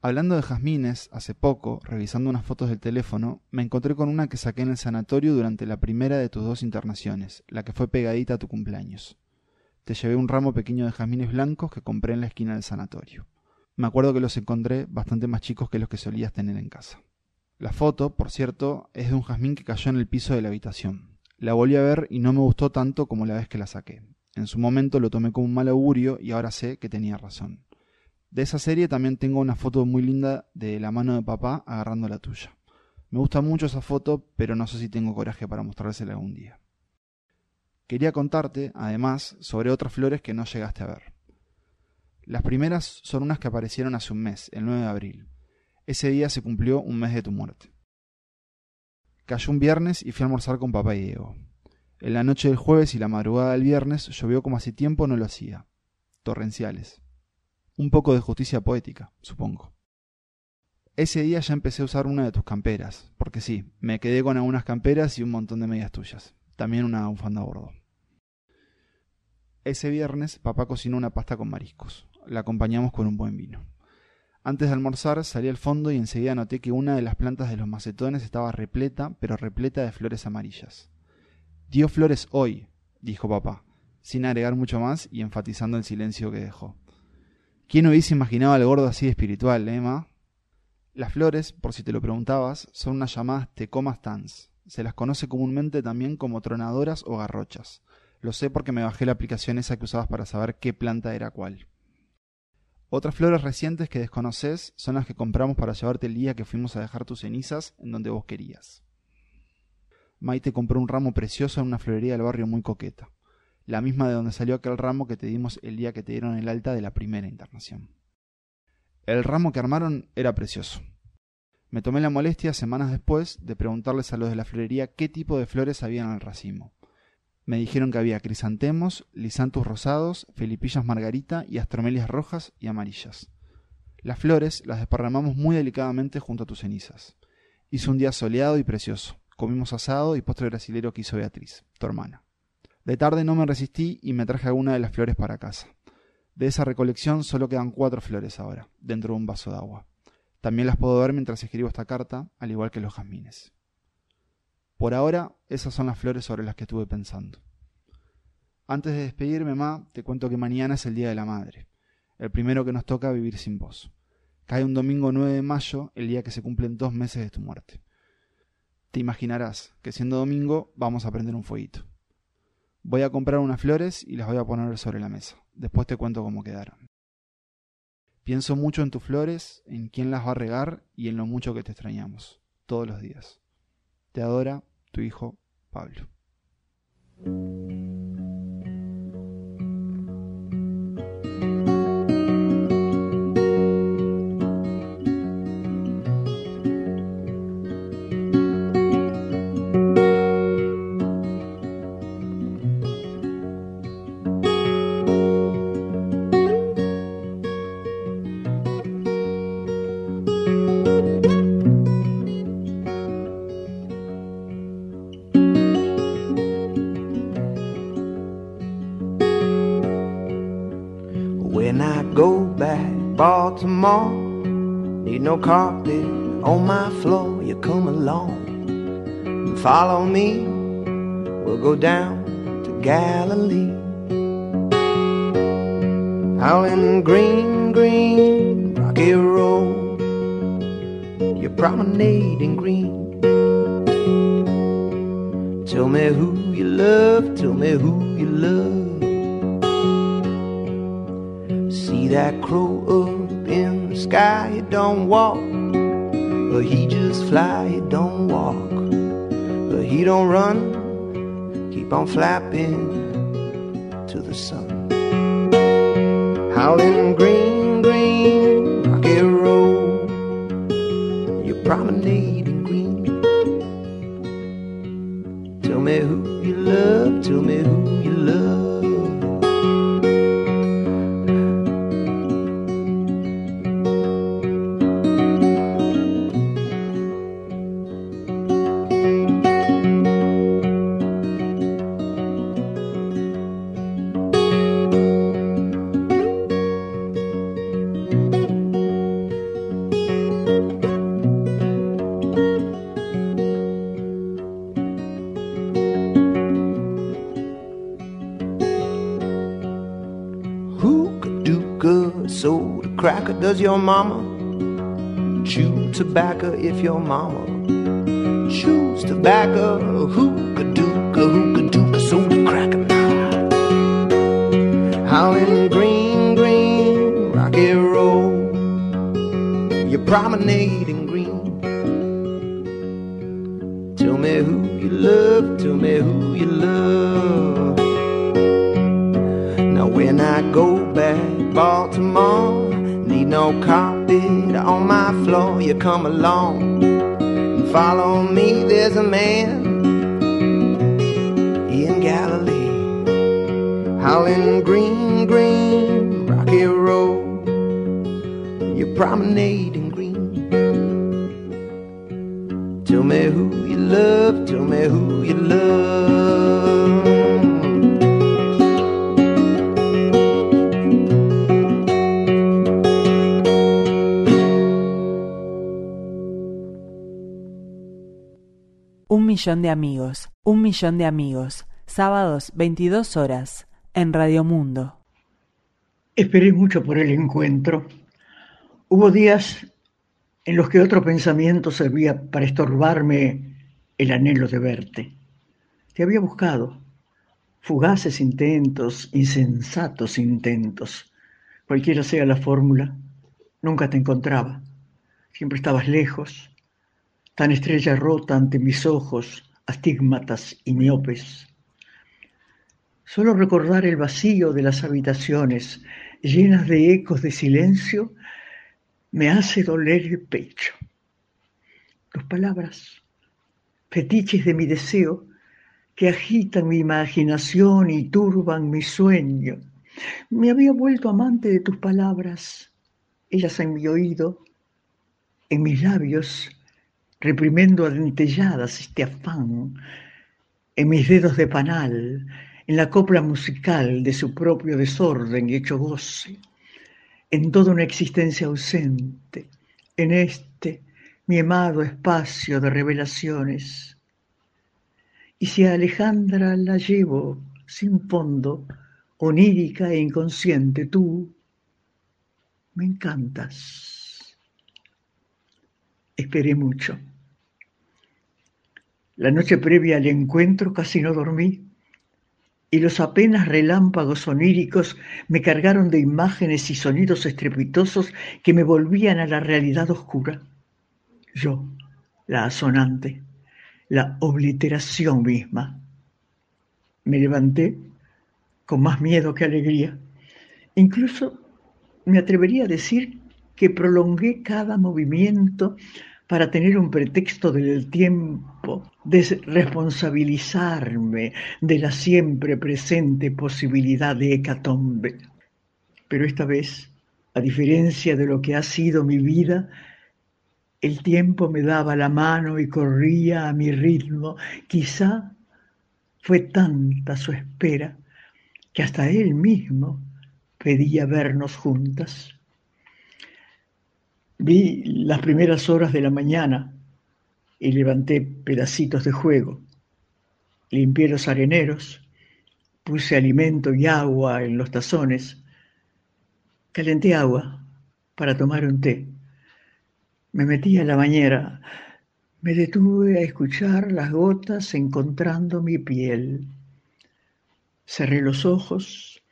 Hablando 0.00 0.34
de 0.34 0.40
jazmines, 0.40 1.10
hace 1.12 1.34
poco, 1.34 1.82
revisando 1.84 2.30
unas 2.30 2.46
fotos 2.46 2.70
del 2.70 2.80
teléfono, 2.80 3.42
me 3.50 3.60
encontré 3.60 3.94
con 3.94 4.08
una 4.08 4.28
que 4.28 4.38
saqué 4.38 4.62
en 4.62 4.70
el 4.70 4.78
sanatorio 4.78 5.34
durante 5.34 5.66
la 5.66 5.78
primera 5.78 6.16
de 6.16 6.30
tus 6.30 6.42
dos 6.42 6.62
internaciones, 6.62 7.44
la 7.48 7.64
que 7.64 7.74
fue 7.74 7.86
pegadita 7.86 8.32
a 8.32 8.38
tu 8.38 8.48
cumpleaños. 8.48 9.18
Te 9.84 9.92
llevé 9.92 10.16
un 10.16 10.28
ramo 10.28 10.54
pequeño 10.54 10.86
de 10.86 10.92
jazmines 10.92 11.30
blancos 11.30 11.70
que 11.70 11.82
compré 11.82 12.14
en 12.14 12.22
la 12.22 12.28
esquina 12.28 12.54
del 12.54 12.62
sanatorio. 12.62 13.26
Me 13.76 13.86
acuerdo 13.86 14.14
que 14.14 14.20
los 14.20 14.38
encontré 14.38 14.86
bastante 14.88 15.26
más 15.26 15.42
chicos 15.42 15.68
que 15.68 15.80
los 15.80 15.90
que 15.90 15.98
solías 15.98 16.32
tener 16.32 16.56
en 16.56 16.70
casa. 16.70 17.02
La 17.58 17.74
foto, 17.74 18.16
por 18.16 18.30
cierto, 18.30 18.88
es 18.94 19.10
de 19.10 19.14
un 19.14 19.20
jazmín 19.20 19.54
que 19.54 19.64
cayó 19.64 19.90
en 19.90 19.98
el 19.98 20.08
piso 20.08 20.34
de 20.34 20.40
la 20.40 20.48
habitación. 20.48 21.15
La 21.38 21.52
volví 21.52 21.76
a 21.76 21.82
ver 21.82 22.06
y 22.08 22.18
no 22.18 22.32
me 22.32 22.40
gustó 22.40 22.70
tanto 22.70 23.06
como 23.06 23.26
la 23.26 23.34
vez 23.34 23.48
que 23.48 23.58
la 23.58 23.66
saqué. 23.66 24.02
En 24.34 24.46
su 24.46 24.58
momento 24.58 25.00
lo 25.00 25.10
tomé 25.10 25.32
como 25.32 25.46
un 25.46 25.54
mal 25.54 25.68
augurio 25.68 26.18
y 26.20 26.30
ahora 26.30 26.50
sé 26.50 26.78
que 26.78 26.88
tenía 26.88 27.18
razón. 27.18 27.64
De 28.30 28.42
esa 28.42 28.58
serie 28.58 28.88
también 28.88 29.16
tengo 29.16 29.40
una 29.40 29.54
foto 29.54 29.84
muy 29.84 30.02
linda 30.02 30.48
de 30.54 30.80
la 30.80 30.90
mano 30.92 31.14
de 31.14 31.22
papá 31.22 31.62
agarrando 31.66 32.08
la 32.08 32.18
tuya. 32.18 32.56
Me 33.10 33.18
gusta 33.18 33.40
mucho 33.40 33.66
esa 33.66 33.80
foto, 33.80 34.26
pero 34.36 34.56
no 34.56 34.66
sé 34.66 34.78
si 34.78 34.88
tengo 34.88 35.14
coraje 35.14 35.46
para 35.46 35.62
mostrársela 35.62 36.12
algún 36.12 36.34
día. 36.34 36.58
Quería 37.86 38.12
contarte, 38.12 38.72
además, 38.74 39.36
sobre 39.40 39.70
otras 39.70 39.92
flores 39.92 40.20
que 40.22 40.34
no 40.34 40.44
llegaste 40.44 40.82
a 40.82 40.88
ver. 40.88 41.14
Las 42.24 42.42
primeras 42.42 43.00
son 43.04 43.22
unas 43.22 43.38
que 43.38 43.48
aparecieron 43.48 43.94
hace 43.94 44.12
un 44.12 44.22
mes, 44.22 44.50
el 44.52 44.64
9 44.64 44.80
de 44.80 44.86
abril. 44.86 45.28
Ese 45.86 46.10
día 46.10 46.28
se 46.28 46.42
cumplió 46.42 46.80
un 46.80 46.98
mes 46.98 47.14
de 47.14 47.22
tu 47.22 47.30
muerte. 47.30 47.75
Cayó 49.26 49.50
un 49.50 49.58
viernes 49.58 50.04
y 50.06 50.12
fui 50.12 50.22
a 50.22 50.26
almorzar 50.26 50.58
con 50.58 50.70
papá 50.70 50.94
y 50.94 51.02
Diego. 51.02 51.34
En 52.00 52.14
la 52.14 52.22
noche 52.22 52.46
del 52.46 52.56
jueves 52.56 52.94
y 52.94 53.00
la 53.00 53.08
madrugada 53.08 53.52
del 53.52 53.64
viernes 53.64 54.06
llovió 54.08 54.40
como 54.40 54.56
hace 54.56 54.72
tiempo 54.72 55.08
no 55.08 55.16
lo 55.16 55.24
hacía. 55.24 55.66
Torrenciales. 56.22 57.02
Un 57.76 57.90
poco 57.90 58.14
de 58.14 58.20
justicia 58.20 58.60
poética, 58.60 59.12
supongo. 59.22 59.74
Ese 60.94 61.22
día 61.22 61.40
ya 61.40 61.54
empecé 61.54 61.82
a 61.82 61.86
usar 61.86 62.06
una 62.06 62.24
de 62.24 62.30
tus 62.30 62.44
camperas, 62.44 63.12
porque 63.18 63.40
sí, 63.40 63.64
me 63.80 63.98
quedé 63.98 64.22
con 64.22 64.36
algunas 64.36 64.64
camperas 64.64 65.18
y 65.18 65.24
un 65.24 65.30
montón 65.30 65.58
de 65.58 65.66
medias 65.66 65.90
tuyas. 65.90 66.36
También 66.54 66.84
una 66.84 67.08
bufanda 67.08 67.40
a 67.40 67.44
bordo. 67.44 67.72
Ese 69.64 69.90
viernes 69.90 70.38
papá 70.38 70.66
cocinó 70.66 70.96
una 70.96 71.10
pasta 71.10 71.36
con 71.36 71.50
mariscos. 71.50 72.06
La 72.28 72.40
acompañamos 72.40 72.92
con 72.92 73.08
un 73.08 73.16
buen 73.16 73.36
vino. 73.36 73.66
Antes 74.46 74.68
de 74.68 74.74
almorzar 74.74 75.24
salí 75.24 75.48
al 75.48 75.56
fondo 75.56 75.90
y 75.90 75.96
enseguida 75.96 76.36
noté 76.36 76.60
que 76.60 76.70
una 76.70 76.94
de 76.94 77.02
las 77.02 77.16
plantas 77.16 77.50
de 77.50 77.56
los 77.56 77.66
macetones 77.66 78.22
estaba 78.22 78.52
repleta, 78.52 79.10
pero 79.18 79.36
repleta 79.36 79.82
de 79.82 79.90
flores 79.90 80.24
amarillas. 80.24 80.88
Dio 81.68 81.88
flores 81.88 82.28
hoy, 82.30 82.68
dijo 83.00 83.28
papá, 83.28 83.64
sin 84.02 84.24
agregar 84.24 84.54
mucho 84.54 84.78
más 84.78 85.08
y 85.10 85.22
enfatizando 85.22 85.76
el 85.76 85.82
silencio 85.82 86.30
que 86.30 86.38
dejó. 86.38 86.76
¿Quién 87.66 87.88
hubiese 87.88 88.14
imaginado 88.14 88.52
al 88.52 88.64
gordo 88.64 88.86
así 88.86 89.08
espiritual, 89.08 89.68
Emma? 89.68 90.10
Las 90.94 91.12
flores, 91.12 91.52
por 91.52 91.72
si 91.72 91.82
te 91.82 91.90
lo 91.90 92.00
preguntabas, 92.00 92.68
son 92.70 92.94
unas 92.94 93.12
llamadas 93.16 93.52
tecomas 93.52 94.00
tans. 94.00 94.52
Se 94.68 94.84
las 94.84 94.94
conoce 94.94 95.26
comúnmente 95.26 95.82
también 95.82 96.16
como 96.16 96.40
tronadoras 96.40 97.02
o 97.04 97.16
garrochas. 97.16 97.82
Lo 98.20 98.32
sé 98.32 98.48
porque 98.48 98.70
me 98.70 98.84
bajé 98.84 99.06
la 99.06 99.12
aplicación 99.12 99.58
esa 99.58 99.76
que 99.76 99.86
usabas 99.86 100.06
para 100.06 100.24
saber 100.24 100.60
qué 100.60 100.72
planta 100.72 101.16
era 101.16 101.32
cuál. 101.32 101.66
Otras 102.88 103.14
flores 103.14 103.42
recientes 103.42 103.88
que 103.88 103.98
desconoces 103.98 104.72
son 104.76 104.94
las 104.94 105.06
que 105.06 105.14
compramos 105.14 105.56
para 105.56 105.72
llevarte 105.72 106.06
el 106.06 106.14
día 106.14 106.36
que 106.36 106.44
fuimos 106.44 106.76
a 106.76 106.80
dejar 106.80 107.04
tus 107.04 107.20
cenizas 107.20 107.74
en 107.78 107.90
donde 107.90 108.10
vos 108.10 108.24
querías. 108.24 108.84
Maite 110.20 110.52
compró 110.52 110.80
un 110.80 110.88
ramo 110.88 111.12
precioso 111.12 111.60
en 111.60 111.66
una 111.66 111.78
florería 111.78 112.12
del 112.12 112.22
barrio 112.22 112.46
muy 112.46 112.62
coqueta, 112.62 113.10
la 113.66 113.80
misma 113.80 114.08
de 114.08 114.14
donde 114.14 114.32
salió 114.32 114.54
aquel 114.54 114.78
ramo 114.78 115.06
que 115.08 115.16
te 115.16 115.26
dimos 115.26 115.58
el 115.62 115.76
día 115.76 115.92
que 115.92 116.04
te 116.04 116.12
dieron 116.12 116.38
el 116.38 116.48
alta 116.48 116.74
de 116.74 116.80
la 116.80 116.94
primera 116.94 117.26
internación. 117.26 117.90
El 119.04 119.24
ramo 119.24 119.52
que 119.52 119.58
armaron 119.58 120.08
era 120.14 120.34
precioso. 120.34 120.80
Me 121.70 121.82
tomé 121.82 122.00
la 122.00 122.10
molestia 122.10 122.54
semanas 122.54 122.92
después 122.92 123.44
de 123.44 123.56
preguntarles 123.56 124.12
a 124.12 124.16
los 124.16 124.30
de 124.30 124.36
la 124.36 124.44
florería 124.44 124.94
qué 124.94 125.08
tipo 125.08 125.38
de 125.38 125.46
flores 125.46 125.82
había 125.82 126.04
en 126.04 126.12
el 126.12 126.20
racimo. 126.20 126.72
Me 127.46 127.58
dijeron 127.58 127.92
que 127.92 127.98
había 127.98 128.18
crisantemos, 128.18 129.06
lisantus 129.12 129.64
rosados, 129.64 130.26
felipillas 130.34 130.84
margarita 130.84 131.44
y 131.48 131.58
astromelias 131.58 132.10
rojas 132.10 132.52
y 132.58 132.66
amarillas. 132.66 133.30
Las 134.02 134.18
flores 134.18 134.64
las 134.66 134.80
desparramamos 134.80 135.36
muy 135.36 135.54
delicadamente 135.54 136.18
junto 136.18 136.42
a 136.42 136.46
tus 136.46 136.60
cenizas. 136.60 137.16
Hizo 137.70 137.92
un 137.92 137.98
día 137.98 138.10
soleado 138.10 138.58
y 138.58 138.64
precioso. 138.64 139.20
Comimos 139.36 139.72
asado 139.72 140.16
y 140.16 140.22
postre 140.22 140.48
brasilero 140.48 140.92
que 140.92 141.02
hizo 141.02 141.16
Beatriz, 141.16 141.64
tu 141.78 141.86
hermana. 141.86 142.24
De 142.84 142.96
tarde 142.96 143.22
no 143.22 143.36
me 143.36 143.46
resistí 143.46 144.00
y 144.02 144.12
me 144.12 144.26
traje 144.26 144.48
alguna 144.48 144.72
de 144.72 144.80
las 144.80 144.90
flores 144.90 145.14
para 145.14 145.38
casa. 145.38 145.68
De 146.34 146.46
esa 146.46 146.64
recolección 146.64 147.22
solo 147.22 147.48
quedan 147.48 147.70
cuatro 147.70 148.00
flores 148.00 148.40
ahora, 148.40 148.68
dentro 148.80 149.14
de 149.14 149.20
un 149.20 149.26
vaso 149.26 149.50
de 149.50 149.56
agua. 149.56 149.86
También 150.40 150.66
las 150.66 150.76
puedo 150.76 151.00
ver 151.00 151.12
mientras 151.12 151.42
escribo 151.42 151.68
esta 151.68 151.84
carta, 151.84 152.28
al 152.38 152.50
igual 152.50 152.70
que 152.70 152.80
los 152.80 152.94
jazmines. 152.94 153.55
Por 154.76 154.92
ahora, 154.92 155.34
esas 155.48 155.72
son 155.72 155.86
las 155.86 155.98
flores 155.98 156.24
sobre 156.24 156.44
las 156.44 156.54
que 156.54 156.64
estuve 156.64 156.86
pensando. 156.86 157.38
Antes 158.66 158.92
de 158.92 159.02
despedirme, 159.02 159.54
Ma, 159.54 159.88
te 159.92 160.02
cuento 160.02 160.28
que 160.28 160.36
mañana 160.36 160.74
es 160.74 160.84
el 160.86 160.94
Día 160.94 161.08
de 161.08 161.14
la 161.14 161.24
Madre, 161.24 161.68
el 162.18 162.30
primero 162.30 162.64
que 162.64 162.72
nos 162.72 162.84
toca 162.84 163.12
vivir 163.12 163.38
sin 163.38 163.58
vos. 163.58 163.92
Cae 164.44 164.64
un 164.64 164.74
domingo 164.74 165.12
9 165.12 165.32
de 165.32 165.42
mayo, 165.42 165.92
el 165.94 166.08
día 166.08 166.22
que 166.22 166.30
se 166.30 166.42
cumplen 166.42 166.76
dos 166.76 166.92
meses 166.92 167.22
de 167.22 167.30
tu 167.30 167.40
muerte. 167.40 167.80
Te 168.90 169.00
imaginarás 169.00 169.74
que 169.82 169.92
siendo 169.92 170.16
domingo 170.16 170.72
vamos 170.76 171.04
a 171.04 171.10
prender 171.10 171.34
un 171.34 171.42
fueguito. 171.42 171.84
Voy 172.82 173.02
a 173.02 173.10
comprar 173.10 173.40
unas 173.40 173.60
flores 173.60 174.04
y 174.04 174.16
las 174.16 174.28
voy 174.28 174.36
a 174.36 174.44
poner 174.44 174.78
sobre 174.78 175.00
la 175.00 175.08
mesa. 175.08 175.36
Después 175.54 175.86
te 175.86 175.96
cuento 175.96 176.22
cómo 176.22 176.44
quedaron. 176.44 176.88
Pienso 178.24 178.56
mucho 178.56 178.82
en 178.82 178.90
tus 178.90 179.02
flores, 179.02 179.62
en 179.66 179.88
quién 179.88 180.10
las 180.10 180.26
va 180.26 180.32
a 180.32 180.34
regar 180.34 180.84
y 180.94 181.08
en 181.08 181.16
lo 181.16 181.26
mucho 181.26 181.54
que 181.54 181.62
te 181.62 181.72
extrañamos, 181.72 182.40
todos 182.66 182.86
los 182.86 183.00
días. 183.00 183.40
Te 184.16 184.22
adora 184.22 184.62
tu 184.92 185.02
hijo 185.02 185.36
Pablo. 185.70 186.08
Carpet 225.38 226.04
on 226.42 226.66
my 226.66 226.90
floor, 227.02 227.42
you 227.42 227.56
come 227.56 227.88
along 227.88 228.30
and 229.26 229.58
follow 229.58 230.04
me. 230.04 230.46
We'll 231.44 231.58
go 231.58 231.74
down 231.76 232.24
to 232.64 232.70
Galilee. 232.82 233.72
Out 236.40 236.68
in 236.68 237.02
green, 237.02 237.35
keep 261.86 261.92
on 261.92 262.06
flapping 262.08 262.90
to 264.08 264.20
the 264.20 264.34
sun. 264.34 264.90
Howling 266.52 267.14
green. 267.14 267.35
Cracker, 312.96 313.34
does 313.34 313.60
your 313.60 313.78
mama 313.78 314.16
chew 315.44 315.92
tobacco 315.92 316.52
if 316.52 316.80
your 316.80 316.98
mama 316.98 317.44
chews 318.50 319.04
tobacco? 319.04 320.06
Hookah 320.08 320.64
dooka, 320.74 321.22
hookah 321.34 321.68
dooka 321.72 322.00
soda 322.08 322.36
cracker. 322.48 322.84
Howling 325.06 325.68
green, 325.68 326.34
green, 326.34 327.32
rocky 327.32 327.72
road. 327.72 328.54
You're 329.90 330.04
promenading 330.04 330.95
come 345.78 346.06
along 346.06 346.82
and 346.82 347.68
follow 347.70 348.22
me. 348.22 348.64
There's 348.64 348.96
a 348.96 349.02
man 349.02 349.66
in 351.70 352.00
Galilee, 352.00 354.00
howling 354.00 354.62
green, 354.62 355.26
green, 355.26 356.26
rocky 356.26 356.64
road. 356.64 357.46
You're 358.76 358.94
promenading 358.96 359.90
green. 359.90 360.50
Tell 362.84 363.02
me 363.02 363.24
who 363.24 363.66
you 363.66 363.76
love, 363.76 364.46
tell 364.46 364.64
me 364.64 364.84
who 364.84 365.22
you 365.22 365.34
love. 365.34 365.85
Millón 379.36 379.60
de 379.60 379.68
amigos, 379.68 380.30
un 380.44 380.62
millón 380.62 380.96
de 380.96 381.04
amigos. 381.04 381.66
Sábados, 381.84 382.52
22 382.54 383.18
horas, 383.18 383.66
en 383.92 384.14
Radio 384.14 384.44
Mundo. 384.44 384.98
Esperé 386.14 386.54
mucho 386.54 386.82
por 386.82 386.96
el 386.96 387.10
encuentro. 387.10 387.86
Hubo 388.88 389.10
días 389.10 389.66
en 390.46 390.56
los 390.56 390.70
que 390.70 390.80
otro 390.80 391.04
pensamiento 391.04 391.70
servía 391.70 392.18
para 392.30 392.46
estorbarme 392.46 393.58
el 393.98 394.10
anhelo 394.10 394.48
de 394.48 394.58
verte. 394.58 395.12
Te 395.92 396.02
había 396.02 396.20
buscado. 396.20 396.80
Fugaces 397.60 398.22
intentos, 398.22 399.10
insensatos 399.12 400.16
intentos. 400.16 401.12
Cualquiera 401.68 402.02
sea 402.02 402.24
la 402.24 402.36
fórmula, 402.36 402.96
nunca 403.60 403.90
te 403.90 403.98
encontraba. 403.98 404.62
Siempre 405.30 405.56
estabas 405.58 405.88
lejos, 405.88 406.55
tan 407.36 407.52
estrella 407.52 407.94
rota 407.94 408.34
ante 408.34 408.58
mis 408.58 408.86
ojos, 408.86 409.44
astigmatas 409.66 410.56
y 410.64 410.72
miopes. 410.72 411.46
Solo 413.04 413.34
recordar 413.34 413.84
el 413.84 413.96
vacío 413.96 414.52
de 414.52 414.62
las 414.62 414.82
habitaciones 414.82 415.82
llenas 416.22 416.66
de 416.66 416.92
ecos 416.94 417.20
de 417.20 417.30
silencio 417.30 418.14
me 419.12 419.28
hace 419.28 419.62
doler 419.62 420.06
el 420.06 420.22
pecho. 420.22 420.72
Tus 422.10 422.24
palabras, 422.24 423.02
fetiches 423.90 424.46
de 424.46 424.54
mi 424.54 424.64
deseo, 424.64 425.26
que 425.94 426.08
agitan 426.08 426.66
mi 426.66 426.78
imaginación 426.78 427.90
y 427.90 428.08
turban 428.08 428.70
mi 428.70 428.80
sueño. 428.80 429.60
Me 430.30 430.50
había 430.50 430.72
vuelto 430.72 431.10
amante 431.10 431.50
de 431.50 431.60
tus 431.60 431.76
palabras, 431.76 432.72
ellas 433.28 433.60
en 433.60 433.74
mi 433.74 433.86
oído, 433.86 434.42
en 435.50 435.62
mis 435.62 435.82
labios, 435.82 436.55
reprimiendo 437.20 437.86
adentelladas 437.86 438.80
este 438.80 439.04
afán, 439.04 439.74
en 440.76 440.88
mis 440.88 441.08
dedos 441.08 441.36
de 441.36 441.46
panal, 441.46 442.26
en 442.66 442.76
la 442.76 442.90
copla 442.90 443.22
musical 443.22 444.02
de 444.02 444.12
su 444.12 444.34
propio 444.34 444.76
desorden 444.76 445.50
hecho 445.50 445.78
goce, 445.78 446.38
en 447.30 447.50
toda 447.50 447.72
una 447.72 447.82
existencia 447.82 448.46
ausente, 448.46 449.48
en 449.96 450.12
este 450.12 450.82
mi 451.26 451.38
amado 451.38 451.82
espacio 451.82 452.60
de 452.60 452.70
revelaciones. 452.70 453.96
Y 455.38 455.46
si 455.46 455.64
a 455.64 455.74
Alejandra 455.74 456.56
la 456.56 456.76
llevo 456.76 457.42
sin 457.66 458.00
fondo, 458.08 458.66
onírica 459.18 459.90
e 459.90 459.98
inconsciente, 459.98 460.86
tú 460.86 461.34
me 462.74 462.84
encantas. 462.84 463.95
Esperé 466.16 466.54
mucho. 466.54 466.98
La 469.16 469.30
noche 469.30 469.58
previa 469.58 469.96
al 469.96 470.06
encuentro 470.06 470.72
casi 470.72 471.00
no 471.00 471.12
dormí 471.12 471.66
y 472.70 472.80
los 472.80 473.00
apenas 473.00 473.48
relámpagos 473.48 474.26
oníricos 474.26 474.96
me 475.28 475.40
cargaron 475.40 475.88
de 475.88 476.00
imágenes 476.00 476.70
y 476.70 476.74
sonidos 476.74 477.24
estrepitosos 477.26 478.12
que 478.42 478.52
me 478.52 478.64
volvían 478.64 479.18
a 479.18 479.26
la 479.26 479.40
realidad 479.40 479.90
oscura. 479.90 480.42
Yo, 481.34 481.64
la 482.26 482.46
asonante, 482.46 483.22
la 483.88 484.16
obliteración 484.20 485.22
misma. 485.22 485.80
Me 487.04 487.18
levanté 487.18 487.78
con 488.64 488.82
más 488.82 489.00
miedo 489.00 489.34
que 489.34 489.44
alegría. 489.44 489.98
Incluso 490.74 491.40
me 492.04 492.18
atrevería 492.18 492.64
a 492.64 492.68
decir 492.68 493.18
que 493.56 493.70
prolongué 493.70 494.42
cada 494.42 494.76
movimiento 494.76 495.76
para 496.26 496.50
tener 496.50 496.76
un 496.76 496.90
pretexto 496.90 497.52
del 497.52 497.88
tiempo, 497.88 498.90
desresponsabilizarme 499.04 501.32
de 501.60 501.78
la 501.78 501.92
siempre 501.92 502.56
presente 502.56 503.30
posibilidad 503.30 504.16
de 504.16 504.34
hecatombe. 504.34 505.18
Pero 506.08 506.24
esta 506.24 506.44
vez, 506.44 506.90
a 507.34 507.40
diferencia 507.40 508.16
de 508.16 508.26
lo 508.26 508.42
que 508.42 508.56
ha 508.56 508.62
sido 508.62 509.04
mi 509.04 509.18
vida, 509.18 509.68
el 510.80 511.02
tiempo 511.02 511.50
me 511.50 511.62
daba 511.62 511.96
la 511.96 512.08
mano 512.08 512.58
y 512.58 512.68
corría 512.68 513.48
a 513.48 513.52
mi 513.52 513.72
ritmo. 513.72 514.36
Quizá 514.68 515.32
fue 516.20 516.40
tanta 516.40 517.16
su 517.16 517.32
espera 517.32 517.96
que 518.72 518.82
hasta 518.82 519.08
él 519.08 519.34
mismo 519.34 520.00
pedía 520.58 521.06
vernos 521.06 521.56
juntas. 521.56 522.35
Vi 524.38 524.82
las 524.84 525.20
primeras 525.20 525.70
horas 525.70 525.92
de 525.92 526.02
la 526.02 526.10
mañana 526.10 526.74
y 527.58 527.72
levanté 527.72 528.20
pedacitos 528.20 529.04
de 529.04 529.12
juego. 529.12 529.62
Limpié 530.70 531.08
los 531.08 531.26
areneros, 531.26 532.02
puse 532.84 533.16
alimento 533.16 533.74
y 533.74 533.86
agua 533.86 534.44
en 534.44 534.58
los 534.58 534.70
tazones, 534.70 535.42
calenté 536.72 537.14
agua 537.14 537.64
para 538.14 538.36
tomar 538.36 538.66
un 538.66 538.80
té. 538.80 539.06
Me 540.32 540.44
metí 540.44 540.76
a 540.76 540.84
la 540.84 540.96
bañera, 540.96 541.62
me 542.42 542.52
detuve 542.52 543.18
a 543.18 543.22
escuchar 543.22 543.90
las 543.90 544.12
gotas 544.12 544.74
encontrando 544.74 545.62
mi 545.62 545.78
piel. 545.78 546.46
Cerré 547.86 548.20
los 548.20 548.44
ojos 548.44 549.22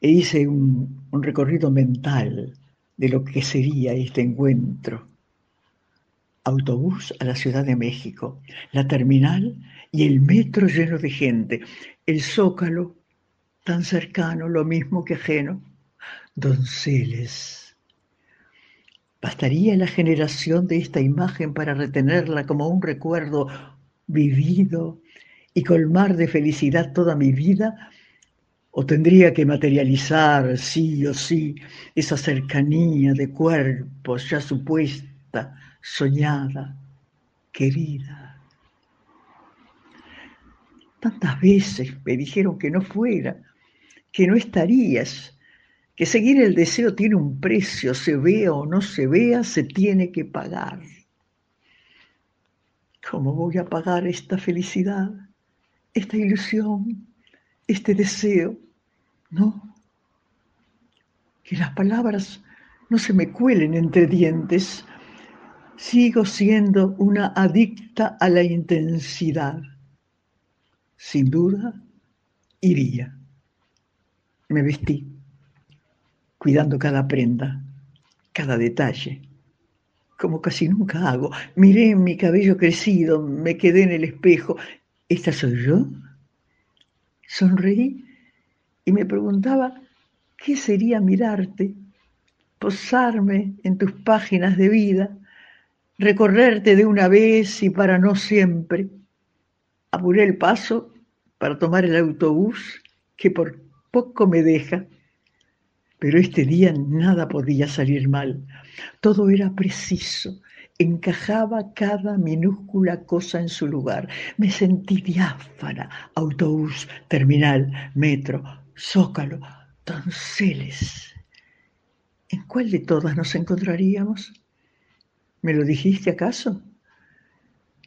e 0.00 0.08
hice 0.08 0.48
un, 0.48 1.06
un 1.12 1.22
recorrido 1.22 1.70
mental 1.70 2.59
de 3.00 3.08
lo 3.08 3.24
que 3.24 3.40
sería 3.40 3.94
este 3.94 4.20
encuentro. 4.20 5.08
Autobús 6.44 7.14
a 7.18 7.24
la 7.24 7.34
Ciudad 7.34 7.64
de 7.64 7.74
México, 7.74 8.42
la 8.72 8.86
terminal 8.86 9.56
y 9.90 10.06
el 10.06 10.20
metro 10.20 10.66
lleno 10.66 10.98
de 10.98 11.08
gente, 11.08 11.62
el 12.04 12.20
zócalo 12.20 12.94
tan 13.64 13.84
cercano, 13.84 14.50
lo 14.50 14.66
mismo 14.66 15.02
que 15.02 15.14
ajeno, 15.14 15.62
donceles. 16.34 17.74
¿Bastaría 19.22 19.74
la 19.78 19.86
generación 19.86 20.66
de 20.66 20.76
esta 20.76 21.00
imagen 21.00 21.54
para 21.54 21.72
retenerla 21.72 22.44
como 22.44 22.68
un 22.68 22.82
recuerdo 22.82 23.48
vivido 24.08 25.00
y 25.54 25.62
colmar 25.62 26.18
de 26.18 26.28
felicidad 26.28 26.92
toda 26.92 27.16
mi 27.16 27.32
vida? 27.32 27.90
¿O 28.72 28.86
tendría 28.86 29.34
que 29.34 29.44
materializar, 29.44 30.56
sí 30.56 31.04
o 31.06 31.12
sí, 31.12 31.56
esa 31.94 32.16
cercanía 32.16 33.12
de 33.14 33.30
cuerpos 33.30 34.30
ya 34.30 34.40
supuesta, 34.40 35.56
soñada, 35.82 36.76
querida? 37.50 38.40
Tantas 41.00 41.40
veces 41.40 41.96
me 42.04 42.16
dijeron 42.16 42.58
que 42.58 42.70
no 42.70 42.80
fuera, 42.80 43.42
que 44.12 44.26
no 44.28 44.36
estarías, 44.36 45.36
que 45.96 46.06
seguir 46.06 46.40
el 46.40 46.54
deseo 46.54 46.94
tiene 46.94 47.16
un 47.16 47.40
precio, 47.40 47.92
se 47.92 48.16
vea 48.16 48.52
o 48.52 48.66
no 48.66 48.80
se 48.80 49.08
vea, 49.08 49.42
se 49.42 49.64
tiene 49.64 50.12
que 50.12 50.24
pagar. 50.24 50.80
¿Cómo 53.10 53.34
voy 53.34 53.58
a 53.58 53.64
pagar 53.64 54.06
esta 54.06 54.38
felicidad, 54.38 55.10
esta 55.92 56.16
ilusión, 56.16 57.09
este 57.70 57.94
deseo? 57.94 58.56
No. 59.30 59.74
Que 61.42 61.56
las 61.56 61.70
palabras 61.72 62.42
no 62.88 62.98
se 62.98 63.12
me 63.12 63.30
cuelen 63.30 63.74
entre 63.74 64.06
dientes. 64.06 64.84
Sigo 65.76 66.24
siendo 66.24 66.94
una 66.98 67.32
adicta 67.36 68.16
a 68.20 68.28
la 68.28 68.42
intensidad. 68.42 69.60
Sin 70.96 71.30
duda, 71.30 71.74
iría. 72.60 73.16
Me 74.48 74.62
vestí 74.62 75.06
cuidando 76.40 76.78
cada 76.78 77.06
prenda, 77.06 77.62
cada 78.32 78.56
detalle, 78.56 79.20
como 80.18 80.40
casi 80.40 80.68
nunca 80.68 81.10
hago. 81.10 81.30
Miré 81.54 81.94
mi 81.94 82.16
cabello 82.16 82.56
crecido, 82.56 83.22
me 83.22 83.58
quedé 83.58 83.82
en 83.82 83.92
el 83.92 84.04
espejo. 84.04 84.56
¿Esta 85.08 85.32
soy 85.32 85.62
yo? 85.66 85.86
Sonreí 87.30 88.04
y 88.84 88.90
me 88.90 89.06
preguntaba 89.06 89.80
qué 90.36 90.56
sería 90.56 91.00
mirarte, 91.00 91.74
posarme 92.58 93.54
en 93.62 93.78
tus 93.78 93.92
páginas 93.92 94.56
de 94.56 94.68
vida, 94.68 95.16
recorrerte 95.96 96.74
de 96.74 96.86
una 96.86 97.06
vez 97.06 97.62
y 97.62 97.70
para 97.70 97.98
no 97.98 98.16
siempre. 98.16 98.88
Apuré 99.92 100.24
el 100.24 100.38
paso 100.38 100.92
para 101.38 101.56
tomar 101.56 101.84
el 101.84 101.94
autobús 101.94 102.82
que 103.16 103.30
por 103.30 103.62
poco 103.92 104.26
me 104.26 104.42
deja. 104.42 104.84
Pero 106.00 106.18
este 106.18 106.44
día 106.44 106.74
nada 106.76 107.28
podía 107.28 107.68
salir 107.68 108.08
mal. 108.08 108.44
Todo 109.00 109.30
era 109.30 109.54
preciso. 109.54 110.42
Encajaba 110.80 111.74
cada 111.74 112.16
minúscula 112.16 113.04
cosa 113.04 113.38
en 113.38 113.50
su 113.50 113.66
lugar. 113.66 114.08
Me 114.38 114.50
sentí 114.50 115.02
diáfana. 115.02 115.90
Autobús, 116.14 116.88
terminal, 117.06 117.70
metro, 117.94 118.42
zócalo, 118.78 119.40
donceles. 119.84 121.12
¿En 122.30 122.46
cuál 122.46 122.70
de 122.70 122.78
todas 122.78 123.14
nos 123.14 123.34
encontraríamos? 123.34 124.32
¿Me 125.42 125.52
lo 125.52 125.64
dijiste 125.64 126.08
acaso? 126.08 126.62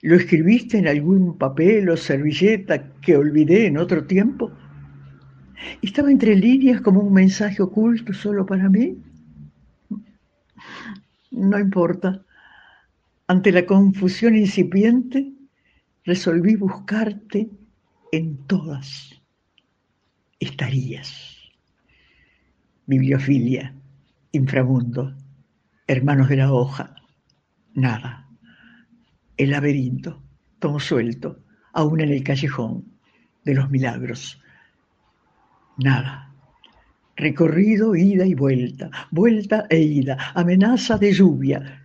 ¿Lo 0.03 0.15
escribiste 0.15 0.77
en 0.77 0.87
algún 0.87 1.35
papel 1.39 1.89
o 1.89 1.97
servilleta 1.97 2.91
que 3.01 3.17
olvidé 3.17 3.65
en 3.65 3.79
otro 3.79 4.05
tiempo? 4.05 4.51
¿Estaba 5.81 6.11
entre 6.11 6.35
líneas 6.35 6.79
como 6.81 6.99
un 6.99 7.13
mensaje 7.13 7.63
oculto 7.63 8.13
solo 8.13 8.45
para 8.45 8.69
mí? 8.69 9.01
No 11.31 11.57
importa. 11.57 12.23
Ante 13.33 13.51
la 13.51 13.65
confusión 13.65 14.35
incipiente, 14.35 15.33
resolví 16.03 16.55
buscarte 16.55 17.49
en 18.11 18.37
todas. 18.45 19.19
Estarías. 20.39 21.35
Bibliofilia, 22.85 23.73
inframundo, 24.33 25.15
hermanos 25.87 26.29
de 26.29 26.35
la 26.35 26.53
hoja, 26.53 26.93
nada. 27.73 28.29
El 29.35 29.49
laberinto, 29.49 30.21
todo 30.59 30.79
suelto, 30.79 31.43
aún 31.73 32.01
en 32.01 32.11
el 32.11 32.23
callejón 32.23 32.85
de 33.43 33.55
los 33.55 33.67
milagros 33.71 34.39
Nada. 35.77 36.31
Recorrido, 37.15 37.95
ida 37.95 38.27
y 38.27 38.35
vuelta, 38.35 38.91
vuelta 39.09 39.65
e 39.71 39.79
ida, 39.79 40.19
amenaza 40.35 40.99
de 40.99 41.11
lluvia. 41.11 41.81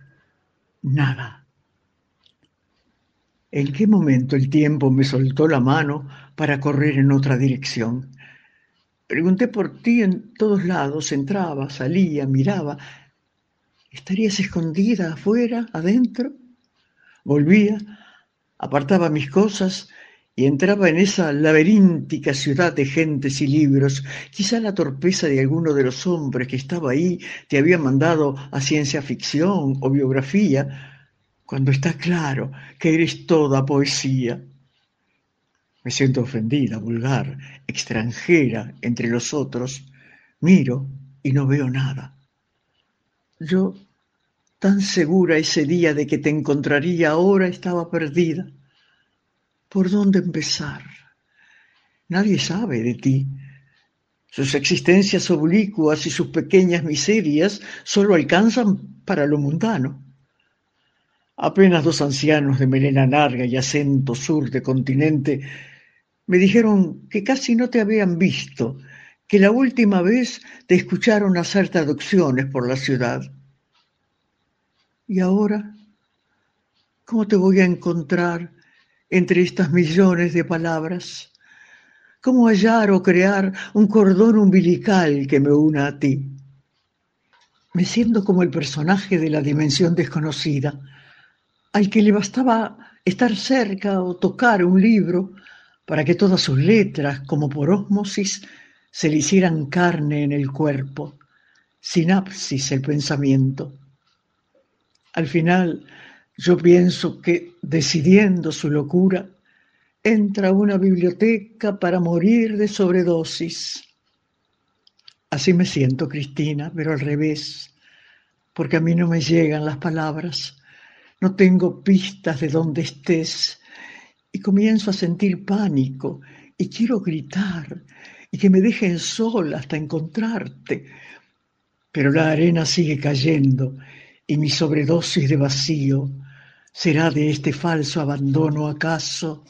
Nada. 0.83 1.38
¿En 3.51 3.73
qué 3.73 3.87
momento 3.87 4.35
el 4.35 4.49
tiempo 4.49 4.91
me 4.91 5.03
soltó 5.03 5.47
la 5.47 5.59
mano 5.59 6.07
para 6.35 6.59
correr 6.59 6.99
en 6.99 7.11
otra 7.11 7.35
dirección? 7.35 8.11
Pregunté 9.07 9.47
por 9.47 9.81
ti 9.81 10.03
en 10.03 10.35
todos 10.35 10.65
lados, 10.65 11.11
entraba, 11.11 11.69
salía, 11.71 12.27
miraba. 12.27 12.77
¿Estarías 13.89 14.39
escondida 14.39 15.13
afuera, 15.13 15.65
adentro? 15.73 16.31
Volvía, 17.23 17.79
apartaba 18.59 19.09
mis 19.09 19.31
cosas 19.31 19.89
y 20.35 20.45
entraba 20.45 20.87
en 20.87 20.97
esa 20.97 21.33
laberíntica 21.33 22.35
ciudad 22.35 22.71
de 22.71 22.85
gentes 22.85 23.41
y 23.41 23.47
libros. 23.47 24.03
Quizá 24.29 24.59
la 24.59 24.75
torpeza 24.75 25.25
de 25.25 25.39
alguno 25.39 25.73
de 25.73 25.85
los 25.85 26.05
hombres 26.05 26.47
que 26.47 26.55
estaba 26.55 26.91
ahí 26.91 27.19
te 27.47 27.57
había 27.57 27.79
mandado 27.79 28.35
a 28.51 28.61
ciencia 28.61 29.01
ficción 29.01 29.77
o 29.81 29.89
biografía, 29.89 30.88
cuando 31.49 31.71
está 31.71 31.93
claro 31.93 32.51
que 32.77 32.93
eres 32.93 33.25
toda 33.25 33.65
poesía. 33.65 34.39
Me 35.83 35.89
siento 35.89 36.21
ofendida, 36.21 36.77
vulgar, 36.77 37.39
extranjera 37.65 38.75
entre 38.81 39.07
los 39.07 39.33
otros. 39.33 39.83
Miro 40.41 40.85
y 41.23 41.31
no 41.31 41.47
veo 41.47 41.67
nada. 41.67 42.15
Yo, 43.39 43.73
tan 44.59 44.79
segura 44.81 45.37
ese 45.37 45.65
día 45.65 45.95
de 45.95 46.05
que 46.05 46.19
te 46.19 46.29
encontraría 46.29 47.09
ahora, 47.09 47.47
estaba 47.47 47.89
perdida 47.89 48.45
¿Por 49.69 49.89
dónde 49.89 50.19
empezar? 50.19 50.83
Nadie 52.09 52.37
sabe 52.37 52.83
de 52.83 52.93
ti. 52.93 53.27
Sus 54.27 54.53
existencias 54.53 55.31
oblicuas 55.31 56.05
y 56.05 56.11
sus 56.11 56.27
pequeñas 56.27 56.83
miserias 56.83 57.59
solo 57.83 58.13
alcanzan 58.13 59.01
para 59.03 59.25
lo 59.25 59.39
mundano. 59.39 60.08
Apenas 61.41 61.85
dos 61.85 62.01
ancianos 62.01 62.59
de 62.59 62.67
melena 62.67 63.07
larga 63.07 63.45
y 63.45 63.55
acento 63.55 64.13
sur 64.13 64.51
de 64.51 64.61
continente 64.61 65.39
me 66.27 66.37
dijeron 66.37 67.07
que 67.07 67.23
casi 67.23 67.55
no 67.55 67.69
te 67.69 67.79
habían 67.79 68.19
visto, 68.19 68.77
que 69.25 69.39
la 69.39 69.49
última 69.49 70.01
vez 70.01 70.41
te 70.67 70.75
escucharon 70.75 71.37
hacer 71.37 71.69
traducciones 71.69 72.47
por 72.47 72.67
la 72.67 72.75
ciudad. 72.75 73.21
¿Y 75.07 75.21
ahora? 75.21 75.73
¿Cómo 77.05 77.25
te 77.25 77.37
voy 77.37 77.61
a 77.61 77.65
encontrar 77.65 78.51
entre 79.09 79.41
estas 79.41 79.71
millones 79.71 80.33
de 80.33 80.43
palabras? 80.43 81.31
¿Cómo 82.19 82.47
hallar 82.47 82.91
o 82.91 83.01
crear 83.01 83.53
un 83.73 83.87
cordón 83.87 84.37
umbilical 84.37 85.25
que 85.25 85.39
me 85.39 85.53
una 85.53 85.87
a 85.87 85.99
ti? 85.99 86.35
Me 87.73 87.85
siento 87.85 88.25
como 88.25 88.43
el 88.43 88.49
personaje 88.49 89.17
de 89.17 89.29
la 89.29 89.41
dimensión 89.41 89.95
desconocida, 89.95 90.77
al 91.73 91.89
que 91.89 92.01
le 92.01 92.11
bastaba 92.11 92.77
estar 93.05 93.35
cerca 93.35 94.01
o 94.01 94.15
tocar 94.15 94.63
un 94.63 94.81
libro 94.81 95.33
para 95.85 96.03
que 96.03 96.15
todas 96.15 96.41
sus 96.41 96.57
letras, 96.57 97.21
como 97.21 97.49
por 97.49 97.69
ósmosis, 97.69 98.41
se 98.91 99.09
le 99.09 99.17
hicieran 99.17 99.67
carne 99.67 100.23
en 100.23 100.31
el 100.31 100.51
cuerpo, 100.51 101.17
sinapsis 101.79 102.71
el 102.71 102.81
pensamiento. 102.81 103.73
Al 105.13 105.27
final, 105.27 105.85
yo 106.37 106.57
pienso 106.57 107.21
que, 107.21 107.53
decidiendo 107.61 108.51
su 108.51 108.69
locura, 108.69 109.27
entra 110.03 110.49
a 110.49 110.53
una 110.53 110.77
biblioteca 110.77 111.77
para 111.79 111.99
morir 111.99 112.57
de 112.57 112.67
sobredosis. 112.67 113.83
Así 115.29 115.53
me 115.53 115.65
siento, 115.65 116.07
Cristina, 116.07 116.71
pero 116.73 116.93
al 116.93 116.99
revés, 116.99 117.73
porque 118.53 118.77
a 118.77 118.79
mí 118.79 118.95
no 118.95 119.07
me 119.07 119.21
llegan 119.21 119.65
las 119.65 119.77
palabras, 119.77 120.58
no 121.21 121.35
tengo 121.35 121.83
pistas 121.83 122.39
de 122.39 122.47
dónde 122.47 122.81
estés 122.81 123.59
y 124.31 124.39
comienzo 124.39 124.91
a 124.91 124.93
sentir 124.93 125.45
pánico 125.45 126.21
y 126.57 126.69
quiero 126.69 126.99
gritar 126.99 127.83
y 128.31 128.37
que 128.37 128.49
me 128.49 128.61
dejen 128.61 128.99
sola 128.99 129.57
hasta 129.57 129.77
encontrarte. 129.77 130.85
Pero 131.91 132.11
la 132.11 132.31
arena 132.31 132.65
sigue 132.65 132.99
cayendo 132.99 133.77
y 134.25 134.37
mi 134.37 134.49
sobredosis 134.49 135.27
de 135.27 135.37
vacío 135.37 136.11
¿Será 136.71 137.09
de 137.09 137.29
este 137.29 137.51
falso 137.51 137.99
abandono 137.99 138.67
acaso 138.67 139.43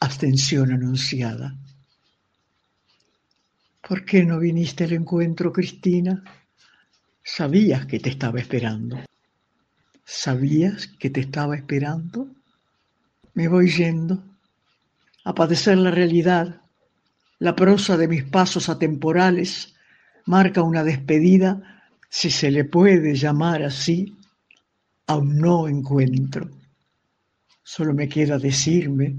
abstención 0.00 0.72
anunciada? 0.72 1.56
¿Por 3.80 4.04
qué 4.04 4.24
no 4.24 4.38
viniste 4.38 4.84
al 4.84 4.92
encuentro, 4.92 5.52
Cristina? 5.52 6.22
Sabías 7.22 7.86
que 7.86 7.98
te 7.98 8.10
estaba 8.10 8.38
esperando. 8.38 8.98
¿Sabías 10.04 10.86
que 10.86 11.10
te 11.10 11.20
estaba 11.20 11.56
esperando? 11.56 12.28
Me 13.34 13.48
voy 13.48 13.70
yendo 13.70 14.22
a 15.24 15.34
padecer 15.34 15.78
la 15.78 15.90
realidad. 15.90 16.60
La 17.38 17.54
prosa 17.56 17.96
de 17.96 18.08
mis 18.08 18.24
pasos 18.24 18.68
atemporales 18.68 19.74
marca 20.26 20.62
una 20.62 20.84
despedida, 20.84 21.82
si 22.08 22.30
se 22.30 22.50
le 22.50 22.64
puede 22.64 23.14
llamar 23.14 23.62
así, 23.62 24.16
a 25.06 25.16
un 25.16 25.38
no 25.38 25.68
encuentro. 25.68 26.50
Solo 27.62 27.94
me 27.94 28.08
queda 28.08 28.38
decirme, 28.38 29.16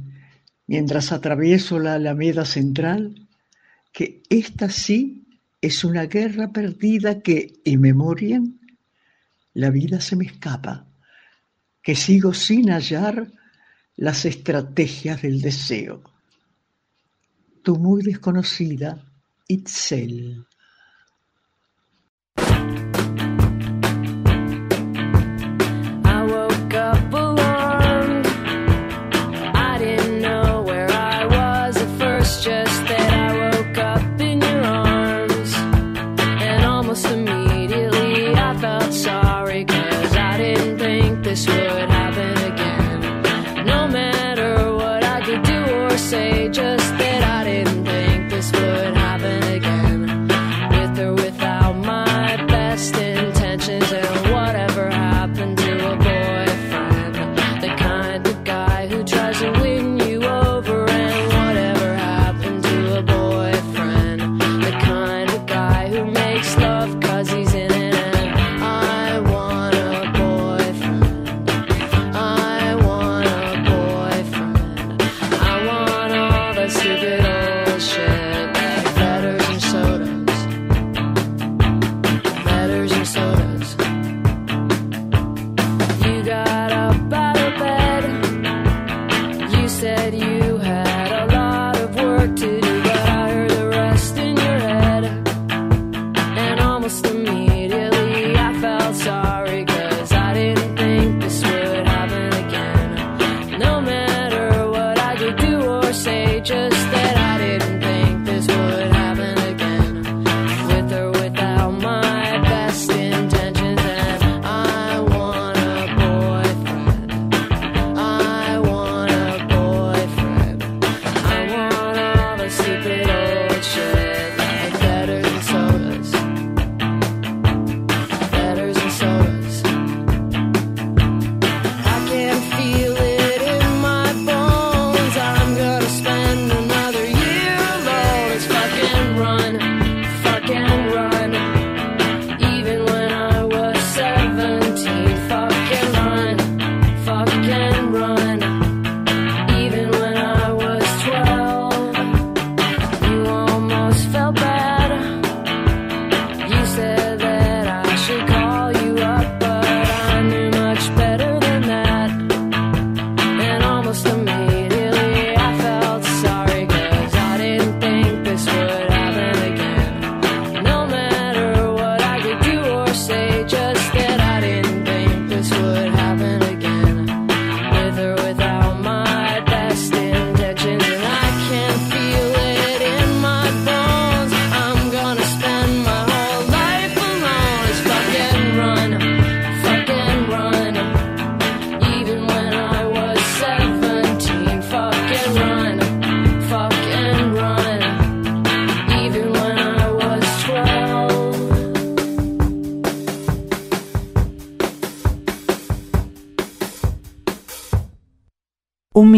mientras 0.68 1.12
atravieso 1.12 1.80
la 1.80 1.96
Alameda 1.96 2.46
Central, 2.46 3.28
que 3.92 4.22
esta 4.30 4.70
sí 4.70 5.26
es 5.62 5.84
una 5.84 6.06
guerra 6.06 6.52
perdida 6.52 7.22
que, 7.22 7.54
y 7.64 7.78
memorian, 7.78 8.60
la 9.54 9.70
vida 9.70 10.02
se 10.02 10.16
me 10.16 10.26
escapa, 10.26 10.88
que 11.82 11.96
sigo 11.96 12.34
sin 12.34 12.72
hallar 12.72 13.32
las 13.96 14.26
estrategias 14.26 15.22
del 15.22 15.42
deseo. 15.42 16.02
Tu 17.62 17.76
muy 17.76 18.02
desconocida 18.02 19.06
Itzel. 19.48 20.46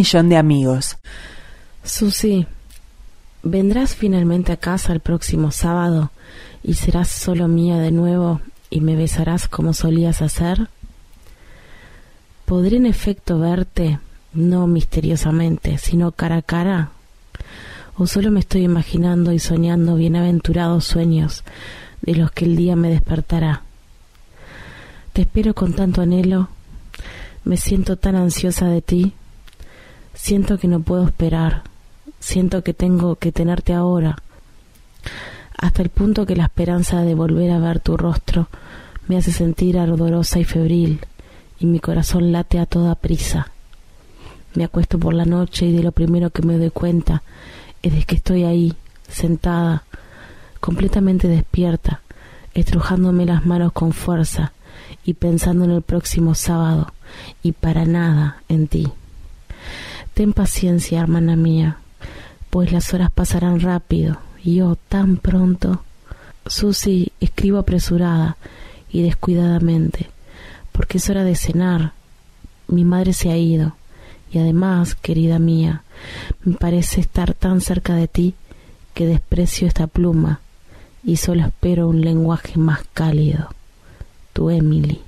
Millón 0.06 0.30
de 0.30 0.38
amigos. 0.38 0.98
Susi, 1.84 2.46
¿vendrás 3.42 3.96
finalmente 3.96 4.52
a 4.52 4.58
casa 4.58 4.94
el 4.94 5.00
próximo 5.00 5.50
sábado 5.50 6.12
y 6.62 6.76
serás 6.76 7.10
solo 7.10 7.48
mía 7.48 7.78
de 7.78 7.90
nuevo 7.90 8.40
y 8.70 8.82
me 8.82 8.96
besarás 8.96 9.48
como 9.48 9.74
solías 9.74 10.22
hacer? 10.22 10.70
¿Podré 12.46 12.78
en 12.78 12.86
efecto 12.86 13.40
verte, 13.40 14.00
no 14.32 14.68
misteriosamente, 14.68 15.80
sino 15.80 16.12
cara 16.12 16.38
a 16.38 16.42
cara? 16.44 16.92
¿O 17.98 18.06
solo 18.06 18.30
me 18.30 18.42
estoy 18.42 18.62
imaginando 18.62 19.32
y 19.32 19.40
soñando 19.40 19.96
bienaventurados 19.96 20.86
sueños 20.86 21.44
de 22.04 22.14
los 22.14 22.30
que 22.30 22.46
el 22.46 22.56
día 22.56 22.76
me 22.76 22.92
despertará? 22.92 23.64
Te 25.14 25.24
espero 25.24 25.56
con 25.56 25.74
tanto 25.74 26.04
anhelo, 26.04 26.50
me 27.44 27.58
siento 27.58 27.98
tan 27.98 28.16
ansiosa 28.16 28.68
de 28.68 28.84
ti 28.84 29.16
Siento 30.16 30.58
que 30.58 30.70
no 30.70 30.80
puedo 30.80 31.06
esperar, 31.06 31.64
siento 32.20 32.64
que 32.64 32.74
tengo 32.74 33.18
que 33.18 33.34
tenerte 33.34 33.74
ahora, 33.74 34.18
hasta 35.58 35.82
el 35.82 35.90
punto 35.90 36.26
que 36.26 36.38
la 36.38 36.46
esperanza 36.46 37.02
de 37.02 37.14
volver 37.14 37.52
a 37.52 37.60
ver 37.60 37.82
tu 37.82 37.98
rostro 37.98 38.48
me 39.08 39.18
hace 39.18 39.34
sentir 39.34 39.78
ardorosa 39.78 40.40
y 40.40 40.46
febril, 40.46 41.02
y 41.60 41.66
mi 41.66 41.80
corazón 41.80 42.32
late 42.32 42.60
a 42.60 42.66
toda 42.66 42.96
prisa. 42.96 43.52
Me 44.56 44.64
acuesto 44.64 44.98
por 44.98 45.14
la 45.14 45.26
noche 45.26 45.66
y 45.66 45.74
de 45.74 45.84
lo 45.84 45.92
primero 45.92 46.30
que 46.30 46.42
me 46.44 46.58
doy 46.58 46.72
cuenta 46.72 47.22
es 47.84 47.94
de 47.94 48.04
que 48.06 48.16
estoy 48.16 48.46
ahí, 48.46 48.74
sentada, 49.10 49.84
completamente 50.62 51.28
despierta, 51.28 52.02
estrujándome 52.54 53.26
las 53.26 53.46
manos 53.46 53.74
con 53.74 53.92
fuerza 53.92 54.54
y 55.04 55.14
pensando 55.14 55.66
en 55.66 55.72
el 55.72 55.82
próximo 55.82 56.36
sábado 56.36 56.94
y 57.44 57.52
para 57.52 57.86
nada 57.86 58.42
en 58.48 58.68
ti. 58.68 58.88
Ten 60.16 60.32
paciencia, 60.32 61.02
hermana 61.02 61.36
mía, 61.36 61.80
pues 62.50 62.72
las 62.72 62.94
horas 62.94 63.12
pasarán 63.12 63.60
rápido 63.60 64.18
Y 64.42 64.56
yo 64.56 64.78
tan 64.88 65.18
pronto. 65.18 65.84
Susi, 66.46 67.12
escribo 67.20 67.58
apresurada 67.58 68.38
y 68.90 69.02
descuidadamente, 69.02 70.08
porque 70.72 71.00
es 71.00 71.10
hora 71.10 71.26
de 71.26 71.36
cenar. 71.36 71.92
Mi 72.70 72.86
madre 72.86 73.12
se 73.12 73.30
ha 73.30 73.36
ido. 73.36 73.76
Y 74.32 74.38
además, 74.38 74.96
querida 74.96 75.38
mía, 75.38 75.84
me 76.46 76.56
parece 76.56 77.02
estar 77.02 77.34
tan 77.34 77.60
cerca 77.60 77.96
de 77.96 78.08
ti 78.08 78.36
que 78.94 79.08
desprecio 79.08 79.68
esta 79.68 79.88
pluma 79.88 80.40
y 81.04 81.18
solo 81.18 81.46
espero 81.46 81.90
un 81.90 82.00
lenguaje 82.00 82.58
más 82.58 82.86
cálido. 82.94 83.50
Tu 84.32 84.50
Emily. 84.50 85.02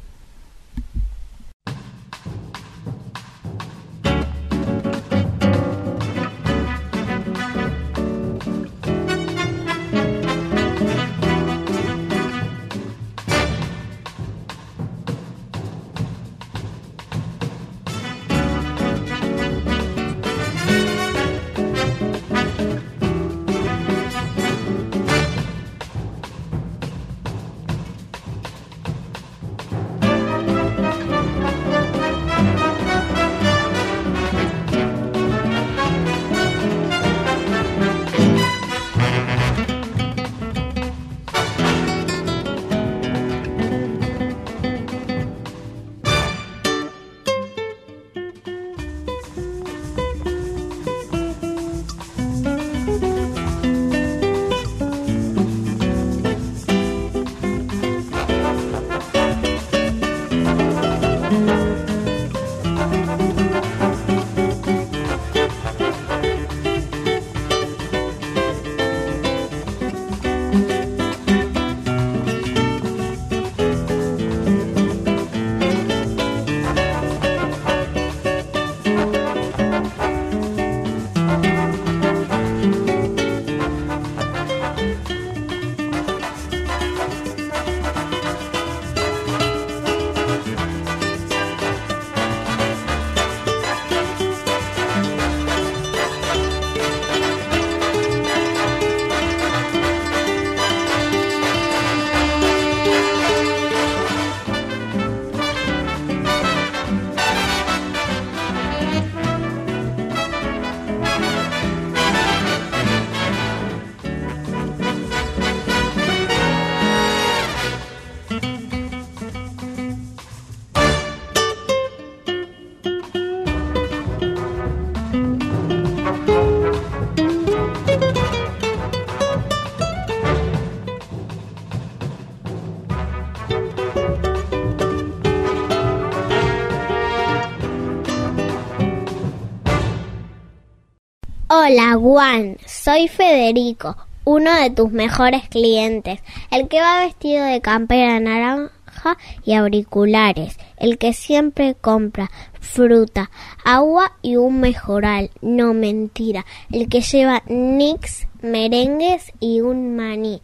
Hola, 141.70 141.96
Juan. 141.96 142.56
Soy 142.66 143.10
Federico, 143.10 143.98
uno 144.24 144.56
de 144.56 144.70
tus 144.70 144.90
mejores 144.94 145.50
clientes, 145.50 146.22
el 146.50 146.70
que 146.70 146.80
va 146.80 147.02
vestido 147.02 147.44
de 147.44 147.60
campera 147.60 148.22
naranja 148.22 149.18
y 149.44 149.52
auriculares, 149.52 150.58
el 150.78 150.98
que 150.98 151.12
siempre 151.12 151.76
compra 151.76 152.32
fruta, 152.62 153.32
agua 153.66 154.14
y 154.22 154.38
un 154.38 154.62
mejoral, 154.62 155.30
no 155.42 155.74
mentira, 155.74 156.46
el 156.72 156.88
que 156.88 157.02
lleva 157.02 157.44
nix, 157.48 158.28
merengues 158.42 159.34
y 159.42 159.60
un 159.60 159.98
maní. 159.98 160.42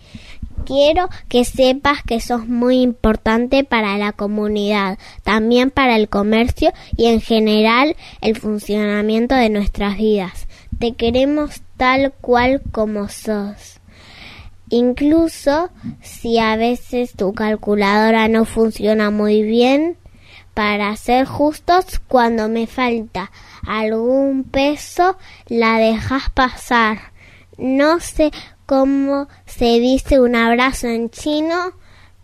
Quiero 0.65 1.07
que 1.29 1.45
sepas 1.45 2.03
que 2.03 2.19
sos 2.19 2.49
muy 2.49 2.81
importante 2.81 3.63
para 3.63 3.97
la 3.97 4.11
comunidad, 4.11 4.97
también 5.23 5.71
para 5.71 5.95
el 5.95 6.09
comercio 6.09 6.73
y 6.97 7.05
en 7.05 7.21
general 7.21 7.95
el 8.19 8.37
funcionamiento 8.37 9.35
de 9.35 9.49
nuestras 9.49 9.97
vidas. 9.97 10.47
Te 10.83 10.95
queremos 10.95 11.61
tal 11.77 12.11
cual 12.11 12.61
como 12.73 13.07
sos. 13.07 13.79
Incluso 14.67 15.69
si 16.01 16.39
a 16.39 16.57
veces 16.57 17.13
tu 17.13 17.31
calculadora 17.31 18.27
no 18.27 18.43
funciona 18.43 19.09
muy 19.09 19.43
bien, 19.43 19.95
para 20.53 20.93
ser 20.97 21.25
justos, 21.25 22.01
cuando 22.09 22.49
me 22.49 22.67
falta 22.67 23.31
algún 23.65 24.43
peso, 24.43 25.15
la 25.47 25.77
dejas 25.77 26.29
pasar. 26.31 27.13
No 27.57 28.01
sé 28.01 28.31
cómo 28.65 29.29
se 29.45 29.79
dice 29.79 30.19
un 30.19 30.35
abrazo 30.35 30.87
en 30.87 31.09
chino, 31.09 31.71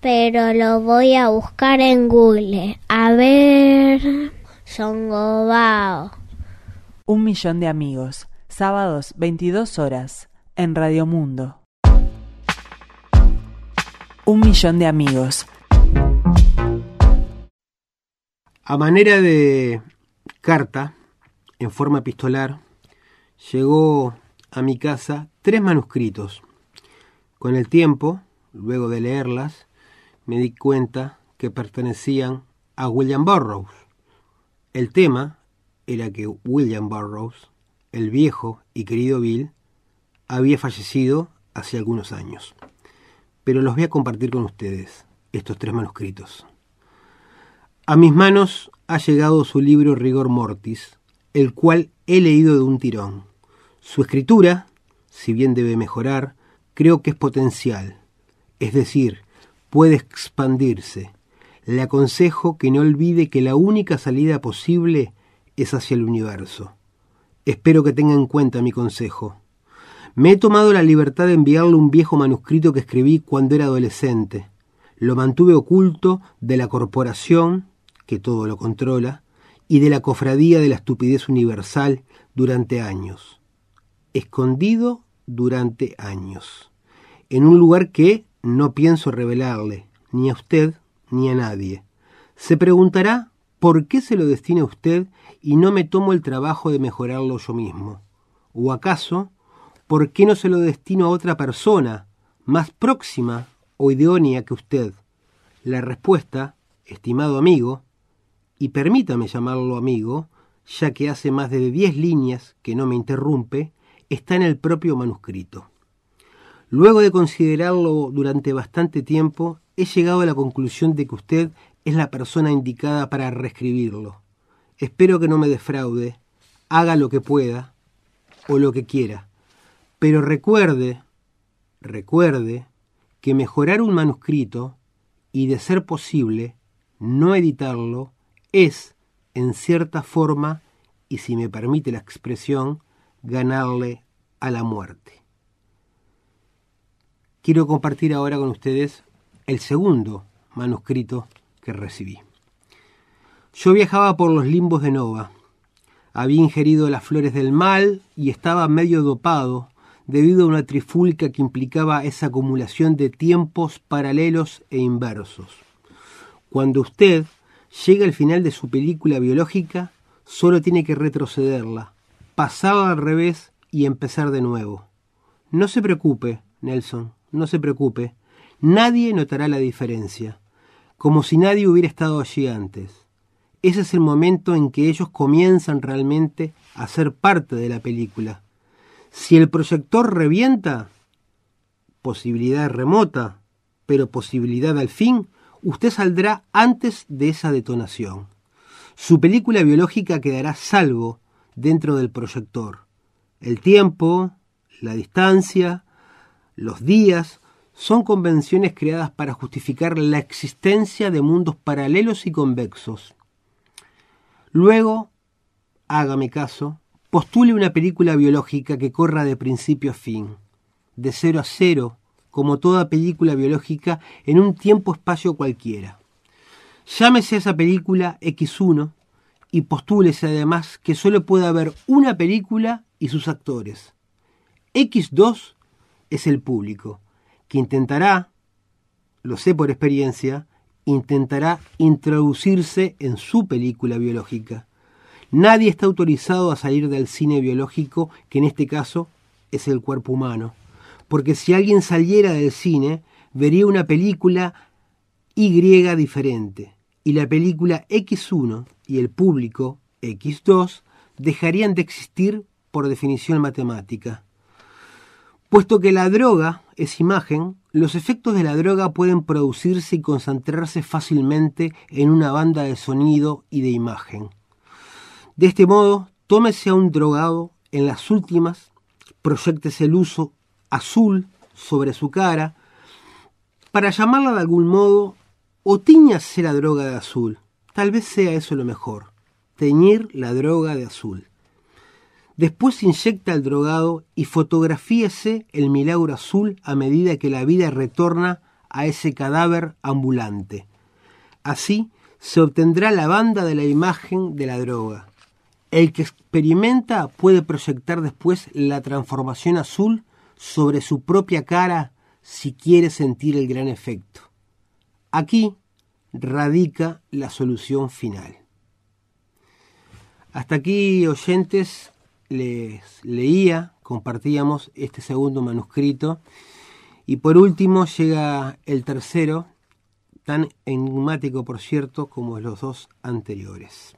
pero 0.01 0.53
lo 0.53 0.82
voy 0.82 1.16
a 1.16 1.30
buscar 1.30 1.80
en 1.80 2.10
Google. 2.10 2.78
A 2.89 3.14
ver, 3.14 4.01
Songobao. 4.66 6.12
Un 7.05 7.24
millón 7.24 7.62
de 7.62 7.70
amigos. 7.70 8.29
Sábados, 8.60 9.14
22 9.16 9.80
horas, 9.80 10.30
en 10.57 10.76
Radio 10.76 11.05
Mundo. 11.05 11.62
Un 14.26 14.41
millón 14.41 14.80
de 14.80 14.86
amigos. 14.86 15.45
A 18.66 18.78
manera 18.78 19.22
de 19.22 19.82
carta, 20.41 20.93
en 21.57 21.72
forma 21.72 21.99
epistolar, 21.99 22.60
llegó 23.49 24.16
a 24.51 24.62
mi 24.62 24.78
casa 24.78 25.30
tres 25.41 25.62
manuscritos. 25.62 26.41
Con 27.38 27.55
el 27.55 27.70
tiempo, 27.70 28.20
luego 28.51 28.89
de 28.89 28.99
leerlas, 28.99 29.68
me 30.26 30.38
di 30.38 30.51
cuenta 30.53 31.22
que 31.38 31.49
pertenecían 31.49 32.43
a 32.76 32.89
William 32.89 33.24
Burroughs. 33.24 33.72
El 34.74 34.91
tema 34.91 35.39
era 35.88 36.12
que 36.12 36.28
William 36.28 36.89
Burroughs, 36.89 37.49
el 37.92 38.10
viejo 38.10 38.62
y 38.74 38.86
querido 38.86 39.20
Bill, 39.20 39.52
había 40.28 40.58
fallecido 40.58 41.30
hace 41.54 41.78
algunos 41.78 42.12
años. 42.12 42.56
Pero 43.44 43.62
los 43.62 43.76
voy 43.76 43.84
a 43.84 43.90
compartir 43.90 44.30
con 44.30 44.44
ustedes, 44.44 45.06
estos 45.32 45.58
tres 45.58 45.74
manuscritos. 45.74 46.46
A 47.86 47.96
mis 47.96 48.14
manos 48.14 48.70
ha 48.88 48.98
llegado 49.00 49.44
su 49.44 49.60
libro 49.62 49.96
Rigor 49.96 50.30
Mortis, 50.30 51.00
el 51.34 51.54
cual 51.54 51.90
he 52.06 52.22
leído 52.22 52.56
de 52.56 52.62
un 52.62 52.78
tirón. 52.78 53.24
Su 53.80 54.02
escritura, 54.02 54.68
si 55.10 55.34
bien 55.34 55.54
debe 55.54 55.76
mejorar, 55.76 56.36
creo 56.76 57.02
que 57.02 57.12
es 57.12 57.16
potencial, 57.16 58.00
es 58.60 58.74
decir, 58.74 59.20
puede 59.70 59.96
expandirse. 59.96 61.12
Le 61.66 61.82
aconsejo 61.82 62.58
que 62.58 62.72
no 62.72 62.82
olvide 62.82 63.30
que 63.30 63.42
la 63.42 63.56
única 63.56 63.98
salida 63.98 64.42
posible 64.42 65.14
es 65.56 65.74
hacia 65.74 65.96
el 65.96 66.04
universo. 66.04 66.76
Espero 67.46 67.84
que 67.84 67.94
tenga 67.94 68.14
en 68.14 68.28
cuenta 68.28 68.62
mi 68.62 68.72
consejo. 68.72 69.36
Me 70.16 70.32
he 70.32 70.38
tomado 70.38 70.74
la 70.74 70.84
libertad 70.84 71.28
de 71.28 71.34
enviarle 71.34 71.76
un 71.76 71.92
viejo 71.92 72.18
manuscrito 72.18 72.74
que 72.74 72.82
escribí 72.82 73.20
cuando 73.20 73.56
era 73.56 73.66
adolescente. 73.66 74.48
Lo 74.98 75.16
mantuve 75.16 75.54
oculto 75.54 76.22
de 76.42 76.58
la 76.58 76.68
corporación 76.68 77.70
que 78.10 78.18
todo 78.18 78.48
lo 78.48 78.58
controla, 78.58 79.22
y 79.68 79.82
de 79.82 79.92
la 79.92 80.00
cofradía 80.00 80.60
de 80.60 80.68
la 80.68 80.78
estupidez 80.78 81.30
universal 81.30 82.02
durante 82.34 82.82
años. 82.82 83.40
Escondido 84.14 85.04
durante 85.28 85.94
años. 86.00 86.72
en 87.30 87.46
un 87.46 87.60
lugar 87.60 87.92
que 87.92 88.26
no 88.42 88.74
pienso 88.74 89.12
revelarle, 89.12 89.86
ni 90.12 90.32
a 90.32 90.34
usted 90.34 90.74
ni 91.12 91.30
a 91.30 91.36
nadie. 91.36 91.84
Se 92.36 92.58
preguntará 92.58 93.30
por 93.60 93.86
qué 93.86 94.02
se 94.02 94.16
lo 94.16 94.26
destina 94.26 94.62
a 94.62 94.66
usted 94.66 95.06
y 95.42 95.56
no 95.56 95.72
me 95.72 95.84
tomo 95.84 96.14
el 96.14 96.22
trabajo 96.22 96.72
de 96.72 96.80
mejorarlo 96.80 97.38
yo 97.38 97.54
mismo. 97.54 98.02
¿O 98.54 98.72
acaso, 98.72 99.32
por 99.88 100.12
qué 100.12 100.26
no 100.26 100.36
se 100.36 100.50
lo 100.50 100.60
destino 100.60 101.06
a 101.06 101.10
otra 101.10 101.38
persona, 101.38 102.08
más 102.46 102.72
próxima 102.72 103.48
o 103.78 103.92
idónea 103.92 104.44
que 104.44 104.54
usted? 104.54 104.94
La 105.64 105.82
respuesta, 105.82 106.56
estimado 106.86 107.38
amigo, 107.38 107.84
y 108.58 108.70
permítame 108.70 109.28
llamarlo 109.28 109.78
amigo, 109.78 110.28
ya 110.80 110.92
que 110.92 111.10
hace 111.10 111.32
más 111.32 111.50
de 111.50 111.72
diez 111.72 111.96
líneas 111.96 112.56
que 112.62 112.76
no 112.76 112.86
me 112.86 112.96
interrumpe, 112.96 113.72
está 114.10 114.36
en 114.36 114.42
el 114.42 114.58
propio 114.58 114.96
manuscrito. 114.96 115.70
Luego 116.70 117.00
de 117.00 117.12
considerarlo 117.12 118.12
durante 118.12 118.54
bastante 118.54 119.02
tiempo, 119.02 119.60
he 119.76 119.86
llegado 119.86 120.22
a 120.22 120.26
la 120.26 120.36
conclusión 120.36 120.96
de 120.96 121.08
que 121.08 121.16
usted 121.16 121.52
es 121.86 121.96
la 121.96 122.12
persona 122.12 122.52
indicada 122.52 123.10
para 123.10 123.32
reescribirlo. 123.32 124.22
Espero 124.80 125.20
que 125.20 125.28
no 125.28 125.38
me 125.38 125.50
defraude, 125.50 126.18
haga 126.70 126.96
lo 126.96 127.10
que 127.10 127.20
pueda 127.20 127.74
o 128.48 128.58
lo 128.58 128.72
que 128.72 128.86
quiera. 128.86 129.28
Pero 130.00 130.22
recuerde, 130.22 131.04
recuerde 131.82 132.66
que 133.20 133.34
mejorar 133.34 133.82
un 133.82 133.94
manuscrito 133.94 134.78
y 135.34 135.48
de 135.48 135.60
ser 135.60 135.86
posible 135.86 136.56
no 136.98 137.36
editarlo 137.36 138.14
es, 138.54 138.96
en 139.34 139.54
cierta 139.54 140.02
forma, 140.02 140.62
y 141.10 141.18
si 141.20 141.36
me 141.36 141.50
permite 141.50 141.92
la 141.92 142.00
expresión, 142.00 142.82
ganarle 143.22 144.04
a 144.40 144.50
la 144.50 144.64
muerte. 144.64 145.22
Quiero 147.42 147.68
compartir 147.68 148.14
ahora 148.14 148.38
con 148.38 148.50
ustedes 148.50 149.04
el 149.46 149.60
segundo 149.60 150.26
manuscrito 150.56 151.28
que 151.62 151.74
recibí. 151.74 152.20
Yo 153.62 153.74
viajaba 153.74 154.16
por 154.16 154.32
los 154.32 154.45
limbos 154.45 154.82
de 154.82 154.89
Nova. 154.89 155.32
Había 156.14 156.39
ingerido 156.39 156.89
las 156.89 157.03
flores 157.03 157.34
del 157.34 157.51
mal 157.51 158.01
y 158.16 158.30
estaba 158.30 158.70
medio 158.70 159.03
dopado 159.03 159.68
debido 160.07 160.43
a 160.43 160.47
una 160.47 160.64
trifulca 160.64 161.30
que 161.30 161.41
implicaba 161.41 162.05
esa 162.05 162.28
acumulación 162.28 162.95
de 162.95 163.10
tiempos 163.10 163.80
paralelos 163.80 164.64
e 164.70 164.78
inversos. 164.78 165.49
Cuando 166.49 166.80
usted 166.80 167.26
llega 167.86 168.05
al 168.05 168.14
final 168.14 168.43
de 168.43 168.51
su 168.51 168.70
película 168.70 169.20
biológica, 169.20 169.91
solo 170.24 170.62
tiene 170.62 170.86
que 170.86 170.95
retrocederla, 170.95 171.91
pasarla 172.36 172.91
al 172.91 172.97
revés 172.97 173.51
y 173.72 173.88
empezar 173.88 174.32
de 174.32 174.39
nuevo. 174.39 174.86
No 175.51 175.68
se 175.68 175.82
preocupe, 175.82 176.41
Nelson, 176.62 177.12
no 177.34 177.45
se 177.45 177.60
preocupe. 177.60 178.16
Nadie 178.62 179.14
notará 179.14 179.49
la 179.49 179.57
diferencia, 179.57 180.39
como 180.97 181.24
si 181.24 181.38
nadie 181.38 181.68
hubiera 181.68 181.89
estado 181.89 182.22
allí 182.22 182.47
antes. 182.47 183.09
Ese 183.62 183.82
es 183.82 183.93
el 183.93 183.99
momento 183.99 184.55
en 184.55 184.72
que 184.72 184.88
ellos 184.88 185.10
comienzan 185.10 185.82
realmente 185.82 186.53
a 186.76 186.88
ser 186.88 187.14
parte 187.14 187.55
de 187.55 187.68
la 187.68 187.82
película. 187.82 188.41
Si 189.12 189.36
el 189.36 189.49
proyector 189.49 190.14
revienta, 190.14 190.89
posibilidad 192.01 192.70
remota, 192.70 193.41
pero 193.86 194.10
posibilidad 194.10 194.78
al 194.78 194.88
fin, 194.88 195.28
usted 195.62 195.91
saldrá 195.91 196.43
antes 196.53 197.05
de 197.10 197.30
esa 197.30 197.51
detonación. 197.51 198.28
Su 198.95 199.20
película 199.20 199.64
biológica 199.64 200.22
quedará 200.22 200.55
salvo 200.55 201.20
dentro 201.55 201.95
del 201.95 202.10
proyector. 202.10 202.86
El 203.41 203.60
tiempo, 203.60 204.32
la 204.82 204.93
distancia, 204.93 205.84
los 206.55 206.86
días 206.86 207.39
son 207.74 208.03
convenciones 208.03 208.74
creadas 208.74 209.12
para 209.12 209.34
justificar 209.34 209.97
la 209.97 210.20
existencia 210.20 211.12
de 211.12 211.22
mundos 211.22 211.55
paralelos 211.55 212.26
y 212.26 212.32
convexos. 212.32 213.16
Luego, 214.52 215.12
hágame 215.88 216.30
caso, 216.30 216.80
postule 217.12 217.54
una 217.54 217.72
película 217.72 218.16
biológica 218.16 218.78
que 218.78 218.91
corra 218.91 219.24
de 219.24 219.36
principio 219.36 219.91
a 219.91 219.93
fin, 219.93 220.38
de 220.95 221.12
cero 221.12 221.39
a 221.39 221.43
cero, 221.43 221.97
como 222.32 222.58
toda 222.58 222.89
película 222.89 223.36
biológica, 223.36 224.00
en 224.26 224.39
un 224.39 224.56
tiempo-espacio 224.56 225.36
cualquiera. 225.36 226.00
Llámese 226.97 227.36
a 227.36 227.38
esa 227.38 227.56
película 227.56 228.18
X1 228.22 228.91
y 229.52 229.62
postúlese 229.62 230.28
además 230.28 230.80
que 230.80 230.95
solo 230.95 231.26
puede 231.26 231.45
haber 231.45 231.74
una 231.86 232.18
película 232.18 232.86
y 232.97 233.10
sus 233.10 233.28
actores. 233.28 233.93
X2 234.74 235.54
es 236.10 236.26
el 236.26 236.41
público, 236.41 237.00
que 237.47 237.60
intentará, 237.60 238.30
lo 239.22 239.38
sé 239.38 239.54
por 239.54 239.70
experiencia, 239.70 240.47
intentará 240.90 241.60
introducirse 241.78 242.96
en 243.00 243.18
su 243.18 243.48
película 243.48 243.98
biológica. 243.98 244.66
Nadie 245.32 245.70
está 245.70 245.86
autorizado 245.86 246.52
a 246.52 246.56
salir 246.56 246.90
del 246.90 247.08
cine 247.08 247.42
biológico, 247.42 248.10
que 248.30 248.40
en 248.40 248.46
este 248.46 248.66
caso 248.66 249.08
es 249.52 249.68
el 249.68 249.82
cuerpo 249.82 250.14
humano, 250.14 250.54
porque 251.08 251.36
si 251.36 251.54
alguien 251.54 251.82
saliera 251.82 252.34
del 252.34 252.52
cine, 252.52 253.04
vería 253.34 253.68
una 253.68 253.86
película 253.86 254.54
Y 255.36 255.62
diferente, 255.96 256.74
y 257.04 257.14
la 257.14 257.28
película 257.28 257.86
X1 257.88 258.66
y 258.88 259.00
el 259.00 259.10
público 259.10 259.78
X2 260.02 260.82
dejarían 261.18 261.76
de 261.76 261.82
existir 261.82 262.44
por 262.72 262.88
definición 262.88 263.40
matemática. 263.40 264.24
Puesto 265.50 265.80
que 265.80 265.92
la 265.92 266.10
droga 266.10 266.62
es 266.80 267.00
imagen, 267.00 267.58
los 267.72 267.94
efectos 267.94 268.34
de 268.34 268.44
la 268.44 268.56
droga 268.56 268.94
pueden 268.94 269.24
producirse 269.24 269.98
y 269.98 270.02
concentrarse 270.02 270.82
fácilmente 270.82 271.74
en 271.90 272.10
una 272.10 272.32
banda 272.32 272.64
de 272.64 272.76
sonido 272.76 273.44
y 273.50 273.62
de 273.62 273.70
imagen. 273.70 274.30
De 275.36 275.48
este 275.48 275.68
modo, 275.68 276.10
tómese 276.28 276.70
a 276.70 276.74
un 276.74 276.92
drogado 276.92 277.52
en 277.72 277.86
las 277.86 278.10
últimas, 278.10 278.72
proyectese 279.22 279.86
el 279.86 279.96
uso 279.96 280.34
azul 280.70 281.28
sobre 281.54 281.94
su 281.94 282.12
cara, 282.12 282.56
para 283.72 283.90
llamarla 283.90 284.34
de 284.34 284.40
algún 284.40 284.68
modo, 284.68 285.16
o 285.64 285.80
tiñase 285.80 286.42
la 286.42 286.54
droga 286.54 286.86
de 286.86 286.96
azul. 286.96 287.40
Tal 287.74 287.92
vez 287.92 288.06
sea 288.06 288.32
eso 288.32 288.56
lo 288.56 288.66
mejor, 288.66 289.14
teñir 289.56 290.10
la 290.14 290.34
droga 290.34 290.76
de 290.76 290.86
azul. 290.86 291.29
Después 292.40 292.84
inyecta 292.84 293.34
el 293.34 293.44
drogado 293.44 294.06
y 294.16 294.24
fotografíese 294.24 295.46
el 295.52 295.70
milagro 295.70 296.14
azul 296.14 296.58
a 296.64 296.74
medida 296.74 297.18
que 297.18 297.30
la 297.30 297.44
vida 297.44 297.70
retorna 297.70 298.40
a 298.70 298.86
ese 298.86 299.14
cadáver 299.14 299.76
ambulante. 299.82 300.66
Así 301.44 301.90
se 302.18 302.40
obtendrá 302.40 302.92
la 302.92 303.08
banda 303.08 303.44
de 303.44 303.56
la 303.56 303.66
imagen 303.66 304.38
de 304.38 304.46
la 304.46 304.58
droga. 304.58 305.10
El 305.70 305.92
que 305.92 306.02
experimenta 306.04 307.10
puede 307.10 307.42
proyectar 307.42 308.00
después 308.00 308.48
la 308.54 308.80
transformación 308.80 309.58
azul 309.58 310.06
sobre 310.38 310.80
su 310.80 311.02
propia 311.02 311.44
cara 311.44 311.92
si 312.22 312.54
quiere 312.54 312.90
sentir 312.90 313.36
el 313.36 313.50
gran 313.50 313.68
efecto. 313.68 314.22
Aquí 315.12 315.58
radica 316.14 317.02
la 317.12 317.32
solución 317.32 317.90
final. 317.90 318.38
Hasta 320.32 320.56
aquí, 320.56 321.06
oyentes, 321.06 321.92
les 322.30 323.04
leía, 323.04 323.74
compartíamos 323.82 324.72
este 324.76 325.02
segundo 325.02 325.42
manuscrito. 325.42 326.22
Y 327.06 327.18
por 327.18 327.38
último 327.38 327.86
llega 327.86 328.60
el 328.66 328.86
tercero, 328.86 329.48
tan 330.24 330.50
enigmático 330.66 331.44
por 331.44 331.60
cierto 331.60 332.08
como 332.08 332.40
los 332.40 332.62
dos 332.62 332.88
anteriores. 333.02 333.96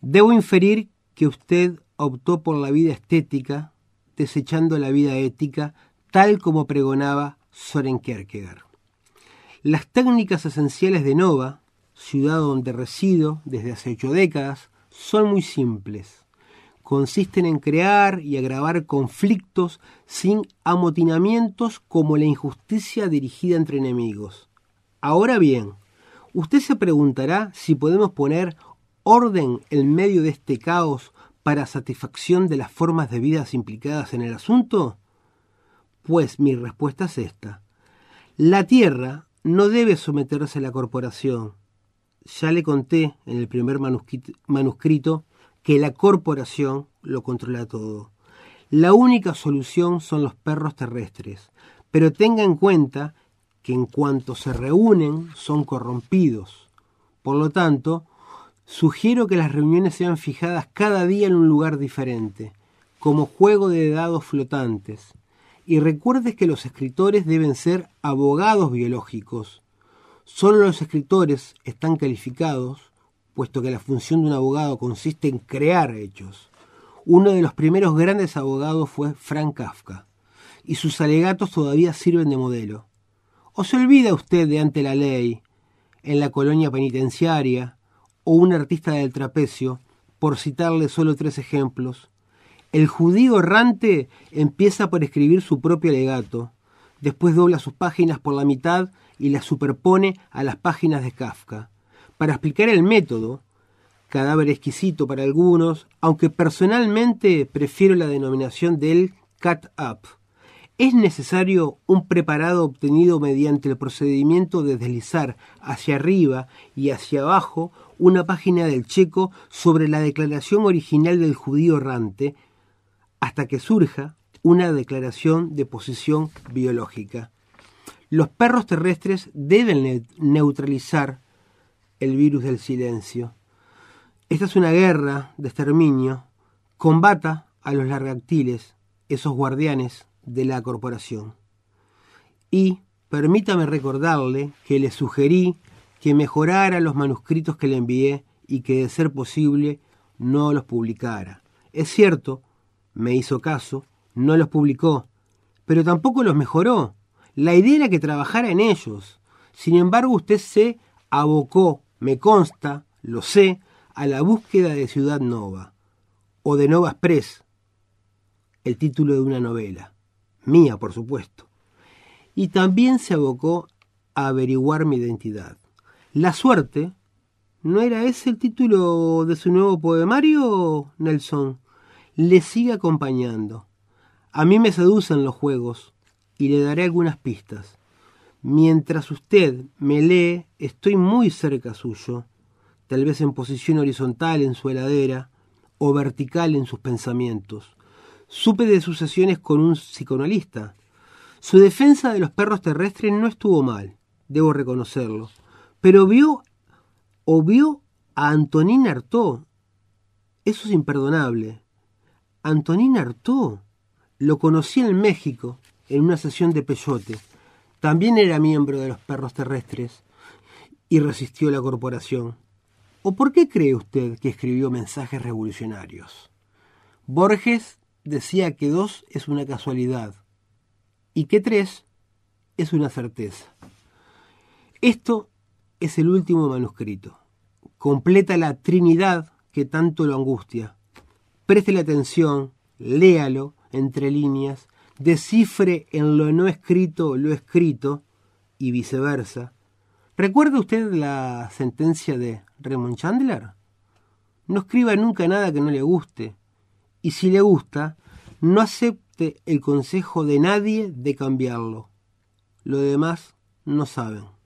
Debo 0.00 0.32
inferir 0.32 0.88
que 1.14 1.26
usted 1.26 1.80
optó 1.96 2.42
por 2.42 2.56
la 2.56 2.70
vida 2.70 2.92
estética, 2.92 3.72
desechando 4.16 4.78
la 4.78 4.90
vida 4.90 5.16
ética, 5.16 5.74
tal 6.10 6.38
como 6.38 6.66
pregonaba 6.66 7.36
Soren 7.50 7.98
Kierkegaard. 7.98 8.62
Las 9.62 9.86
técnicas 9.88 10.46
esenciales 10.46 11.04
de 11.04 11.14
Nova, 11.14 11.60
ciudad 11.92 12.38
donde 12.38 12.72
resido 12.72 13.42
desde 13.44 13.72
hace 13.72 13.90
ocho 13.90 14.12
décadas, 14.12 14.70
son 14.88 15.28
muy 15.30 15.42
simples 15.42 16.24
consisten 16.88 17.44
en 17.44 17.58
crear 17.58 18.20
y 18.20 18.38
agravar 18.38 18.86
conflictos 18.86 19.78
sin 20.06 20.48
amotinamientos 20.64 21.80
como 21.80 22.16
la 22.16 22.24
injusticia 22.24 23.08
dirigida 23.08 23.58
entre 23.58 23.76
enemigos. 23.76 24.48
Ahora 25.02 25.38
bien, 25.38 25.74
usted 26.32 26.60
se 26.60 26.76
preguntará 26.76 27.52
si 27.52 27.74
podemos 27.74 28.12
poner 28.12 28.56
orden 29.02 29.60
en 29.68 29.94
medio 29.94 30.22
de 30.22 30.30
este 30.30 30.58
caos 30.58 31.12
para 31.42 31.66
satisfacción 31.66 32.48
de 32.48 32.56
las 32.56 32.72
formas 32.72 33.10
de 33.10 33.20
vida 33.20 33.44
implicadas 33.52 34.14
en 34.14 34.22
el 34.22 34.32
asunto? 34.32 34.96
Pues 36.00 36.40
mi 36.40 36.54
respuesta 36.54 37.04
es 37.04 37.18
esta. 37.18 37.60
La 38.38 38.66
Tierra 38.66 39.28
no 39.42 39.68
debe 39.68 39.96
someterse 39.96 40.58
a 40.58 40.62
la 40.62 40.72
corporación. 40.72 41.52
Ya 42.40 42.50
le 42.50 42.62
conté 42.62 43.14
en 43.26 43.36
el 43.36 43.46
primer 43.46 43.78
manuscrito 43.78 45.26
que 45.68 45.78
la 45.78 45.92
corporación 45.92 46.86
lo 47.02 47.22
controla 47.22 47.66
todo. 47.66 48.10
La 48.70 48.94
única 48.94 49.34
solución 49.34 50.00
son 50.00 50.22
los 50.22 50.34
perros 50.34 50.74
terrestres, 50.74 51.50
pero 51.90 52.10
tenga 52.10 52.42
en 52.42 52.56
cuenta 52.56 53.14
que 53.62 53.74
en 53.74 53.84
cuanto 53.84 54.34
se 54.34 54.54
reúnen 54.54 55.28
son 55.34 55.64
corrompidos. 55.64 56.70
Por 57.22 57.36
lo 57.36 57.50
tanto, 57.50 58.06
sugiero 58.64 59.26
que 59.26 59.36
las 59.36 59.52
reuniones 59.52 59.94
sean 59.94 60.16
fijadas 60.16 60.70
cada 60.72 61.04
día 61.04 61.26
en 61.26 61.34
un 61.34 61.48
lugar 61.48 61.76
diferente, 61.76 62.54
como 62.98 63.26
juego 63.26 63.68
de 63.68 63.90
dados 63.90 64.24
flotantes. 64.24 65.12
Y 65.66 65.80
recuerdes 65.80 66.34
que 66.34 66.46
los 66.46 66.64
escritores 66.64 67.26
deben 67.26 67.54
ser 67.54 67.90
abogados 68.00 68.72
biológicos. 68.72 69.60
Solo 70.24 70.64
los 70.64 70.80
escritores 70.80 71.56
están 71.64 71.96
calificados, 71.96 72.87
puesto 73.38 73.62
que 73.62 73.70
la 73.70 73.78
función 73.78 74.22
de 74.22 74.30
un 74.30 74.32
abogado 74.32 74.78
consiste 74.78 75.28
en 75.28 75.38
crear 75.38 75.94
hechos. 75.94 76.50
Uno 77.06 77.30
de 77.30 77.40
los 77.40 77.54
primeros 77.54 77.94
grandes 77.94 78.36
abogados 78.36 78.90
fue 78.90 79.14
Frank 79.14 79.58
Kafka, 79.58 80.08
y 80.64 80.74
sus 80.74 81.00
alegatos 81.00 81.52
todavía 81.52 81.92
sirven 81.92 82.30
de 82.30 82.36
modelo. 82.36 82.86
¿O 83.52 83.62
se 83.62 83.76
olvida 83.76 84.12
usted 84.12 84.48
de 84.48 84.58
ante 84.58 84.82
la 84.82 84.96
ley, 84.96 85.40
en 86.02 86.18
la 86.18 86.30
colonia 86.30 86.72
penitenciaria, 86.72 87.76
o 88.24 88.32
un 88.32 88.52
artista 88.52 88.90
del 88.90 89.12
trapecio, 89.12 89.78
por 90.18 90.36
citarle 90.36 90.88
solo 90.88 91.14
tres 91.14 91.38
ejemplos? 91.38 92.10
El 92.72 92.88
judío 92.88 93.38
errante 93.38 94.08
empieza 94.32 94.90
por 94.90 95.04
escribir 95.04 95.42
su 95.42 95.60
propio 95.60 95.92
alegato, 95.92 96.50
después 97.00 97.36
dobla 97.36 97.60
sus 97.60 97.72
páginas 97.72 98.18
por 98.18 98.34
la 98.34 98.44
mitad 98.44 98.90
y 99.16 99.28
las 99.28 99.44
superpone 99.44 100.18
a 100.32 100.42
las 100.42 100.56
páginas 100.56 101.04
de 101.04 101.12
Kafka. 101.12 101.70
Para 102.18 102.32
explicar 102.32 102.68
el 102.68 102.82
método, 102.82 103.42
cadáver 104.08 104.50
exquisito 104.50 105.06
para 105.06 105.22
algunos, 105.22 105.86
aunque 106.00 106.30
personalmente 106.30 107.46
prefiero 107.46 107.94
la 107.94 108.08
denominación 108.08 108.80
del 108.80 109.14
cut 109.40 109.66
up. 109.78 110.00
Es 110.78 110.94
necesario 110.94 111.78
un 111.86 112.08
preparado 112.08 112.64
obtenido 112.64 113.20
mediante 113.20 113.68
el 113.68 113.76
procedimiento 113.76 114.64
de 114.64 114.76
deslizar 114.76 115.36
hacia 115.60 115.94
arriba 115.94 116.48
y 116.74 116.90
hacia 116.90 117.22
abajo 117.22 117.70
una 117.98 118.26
página 118.26 118.66
del 118.66 118.84
checo 118.84 119.30
sobre 119.48 119.86
la 119.86 120.00
declaración 120.00 120.64
original 120.64 121.20
del 121.20 121.34
judío 121.34 121.76
errante, 121.76 122.34
hasta 123.20 123.46
que 123.46 123.60
surja 123.60 124.16
una 124.42 124.72
declaración 124.72 125.54
de 125.54 125.66
posición 125.66 126.30
biológica. 126.52 127.30
Los 128.10 128.28
perros 128.28 128.66
terrestres 128.66 129.30
deben 129.34 130.06
neutralizar 130.18 131.20
el 132.00 132.16
virus 132.16 132.42
del 132.42 132.58
silencio. 132.58 133.34
Esta 134.28 134.44
es 134.44 134.56
una 134.56 134.72
guerra 134.72 135.32
de 135.36 135.48
exterminio. 135.48 136.24
Combata 136.76 137.46
a 137.62 137.72
los 137.72 137.86
largactiles, 137.86 138.74
esos 139.08 139.32
guardianes 139.32 140.06
de 140.24 140.44
la 140.44 140.62
corporación. 140.62 141.34
Y 142.50 142.80
permítame 143.08 143.66
recordarle 143.66 144.52
que 144.66 144.78
le 144.78 144.90
sugerí 144.90 145.56
que 146.00 146.14
mejorara 146.14 146.80
los 146.80 146.94
manuscritos 146.94 147.56
que 147.56 147.68
le 147.68 147.76
envié 147.76 148.24
y 148.46 148.60
que, 148.60 148.82
de 148.82 148.88
ser 148.88 149.12
posible, 149.12 149.80
no 150.18 150.52
los 150.52 150.64
publicara. 150.64 151.42
Es 151.72 151.88
cierto, 151.88 152.42
me 152.94 153.14
hizo 153.14 153.40
caso, 153.40 153.84
no 154.14 154.36
los 154.36 154.48
publicó, 154.48 155.06
pero 155.64 155.84
tampoco 155.84 156.22
los 156.22 156.34
mejoró. 156.34 156.94
La 157.34 157.54
idea 157.54 157.76
era 157.76 157.88
que 157.88 158.00
trabajara 158.00 158.50
en 158.50 158.60
ellos. 158.60 159.20
Sin 159.52 159.76
embargo, 159.76 160.14
usted 160.14 160.38
se 160.38 160.78
abocó, 161.10 161.82
me 162.00 162.18
consta, 162.18 162.84
lo 163.02 163.22
sé, 163.22 163.60
a 163.94 164.06
la 164.06 164.22
búsqueda 164.22 164.70
de 164.70 164.88
Ciudad 164.88 165.20
Nova, 165.20 165.72
o 166.42 166.56
de 166.56 166.68
Nova 166.68 166.90
Express, 166.90 167.44
el 168.64 168.76
título 168.76 169.14
de 169.14 169.20
una 169.20 169.40
novela, 169.40 169.94
mía 170.44 170.76
por 170.76 170.92
supuesto, 170.92 171.48
y 172.34 172.48
también 172.48 172.98
se 172.98 173.14
abocó 173.14 173.68
a 174.14 174.28
averiguar 174.28 174.84
mi 174.84 174.96
identidad. 174.96 175.56
La 176.12 176.32
suerte, 176.32 176.92
¿no 177.62 177.80
era 177.80 178.04
ese 178.04 178.30
el 178.30 178.38
título 178.38 179.24
de 179.24 179.36
su 179.36 179.50
nuevo 179.50 179.80
poemario, 179.80 180.92
Nelson? 180.98 181.58
Le 182.14 182.40
sigue 182.40 182.72
acompañando. 182.72 183.66
A 184.32 184.44
mí 184.44 184.58
me 184.58 184.72
seducen 184.72 185.24
los 185.24 185.34
juegos, 185.34 185.94
y 186.38 186.48
le 186.48 186.60
daré 186.60 186.84
algunas 186.84 187.16
pistas. 187.16 187.77
Mientras 188.42 189.10
usted 189.10 189.64
me 189.78 190.02
lee, 190.02 190.46
estoy 190.58 190.96
muy 190.96 191.30
cerca 191.30 191.74
suyo 191.74 192.24
tal 192.88 193.04
vez 193.04 193.20
en 193.20 193.34
posición 193.34 193.78
horizontal 193.78 194.42
en 194.42 194.54
su 194.54 194.70
heladera 194.70 195.30
o 195.76 195.92
vertical 195.92 196.56
en 196.56 196.66
sus 196.66 196.80
pensamientos. 196.80 197.76
Supe 198.26 198.66
de 198.66 198.80
sus 198.80 198.98
sesiones 198.98 199.38
con 199.38 199.60
un 199.60 199.74
psicoanalista. 199.74 200.74
Su 201.38 201.58
defensa 201.58 202.12
de 202.12 202.18
los 202.18 202.30
perros 202.30 202.62
terrestres 202.62 203.12
no 203.12 203.28
estuvo 203.28 203.62
mal, 203.62 203.96
debo 204.26 204.52
reconocerlo, 204.52 205.30
pero 205.80 206.06
vio 206.06 206.42
o 207.24 207.42
vio 207.42 207.82
a 208.14 208.30
Antonín 208.30 208.88
Artaud. 208.88 209.40
Eso 210.44 210.66
es 210.66 210.74
imperdonable. 210.74 211.62
Antonín 212.42 212.96
Artaud 212.96 213.58
lo 214.18 214.38
conocí 214.38 214.80
en 214.80 214.98
México 214.98 215.58
en 215.88 216.04
una 216.04 216.16
sesión 216.16 216.52
de 216.52 216.62
peyote. 216.62 217.18
También 217.80 218.18
era 218.18 218.40
miembro 218.40 218.80
de 218.80 218.88
los 218.88 218.98
perros 218.98 219.34
terrestres 219.34 220.02
y 220.88 221.00
resistió 221.00 221.50
la 221.50 221.60
corporación. 221.60 222.36
¿O 223.02 223.14
por 223.14 223.32
qué 223.32 223.48
cree 223.48 223.74
usted 223.74 224.18
que 224.18 224.28
escribió 224.28 224.70
mensajes 224.70 225.22
revolucionarios? 225.22 226.30
Borges 227.06 227.78
decía 228.04 228.56
que 228.56 228.68
dos 228.68 229.04
es 229.08 229.28
una 229.28 229.46
casualidad 229.46 230.14
y 231.14 231.24
que 231.24 231.40
tres 231.40 231.84
es 232.56 232.72
una 232.72 232.88
certeza. 232.88 233.54
Esto 234.80 235.30
es 235.80 235.98
el 235.98 236.08
último 236.08 236.48
manuscrito. 236.48 237.18
Completa 237.78 238.36
la 238.36 238.54
Trinidad 238.60 239.32
que 239.52 239.64
tanto 239.64 240.04
lo 240.04 240.16
angustia. 240.16 240.76
Preste 241.46 241.78
atención, 241.78 242.52
léalo 242.78 243.54
entre 243.72 244.10
líneas, 244.10 244.68
descifre 244.98 245.86
en 245.90 246.18
lo 246.18 246.32
no 246.32 246.48
escrito 246.48 247.16
lo 247.16 247.32
escrito 247.32 248.02
y 248.58 248.72
viceversa. 248.72 249.52
¿Recuerda 250.16 250.58
usted 250.58 250.92
la 250.92 251.48
sentencia 251.52 252.18
de 252.18 252.42
Raymond 252.58 252.96
Chandler? 252.96 253.50
No 254.48 254.60
escriba 254.60 254.96
nunca 254.96 255.28
nada 255.28 255.52
que 255.52 255.60
no 255.60 255.70
le 255.70 255.82
guste. 255.82 256.36
Y 257.02 257.12
si 257.12 257.30
le 257.30 257.40
gusta, 257.40 257.96
no 258.40 258.60
acepte 258.60 259.40
el 259.46 259.60
consejo 259.60 260.24
de 260.24 260.40
nadie 260.40 260.90
de 260.90 261.14
cambiarlo. 261.14 261.88
Lo 262.64 262.78
demás 262.78 263.34
no 263.64 263.86
saben. 263.86 264.37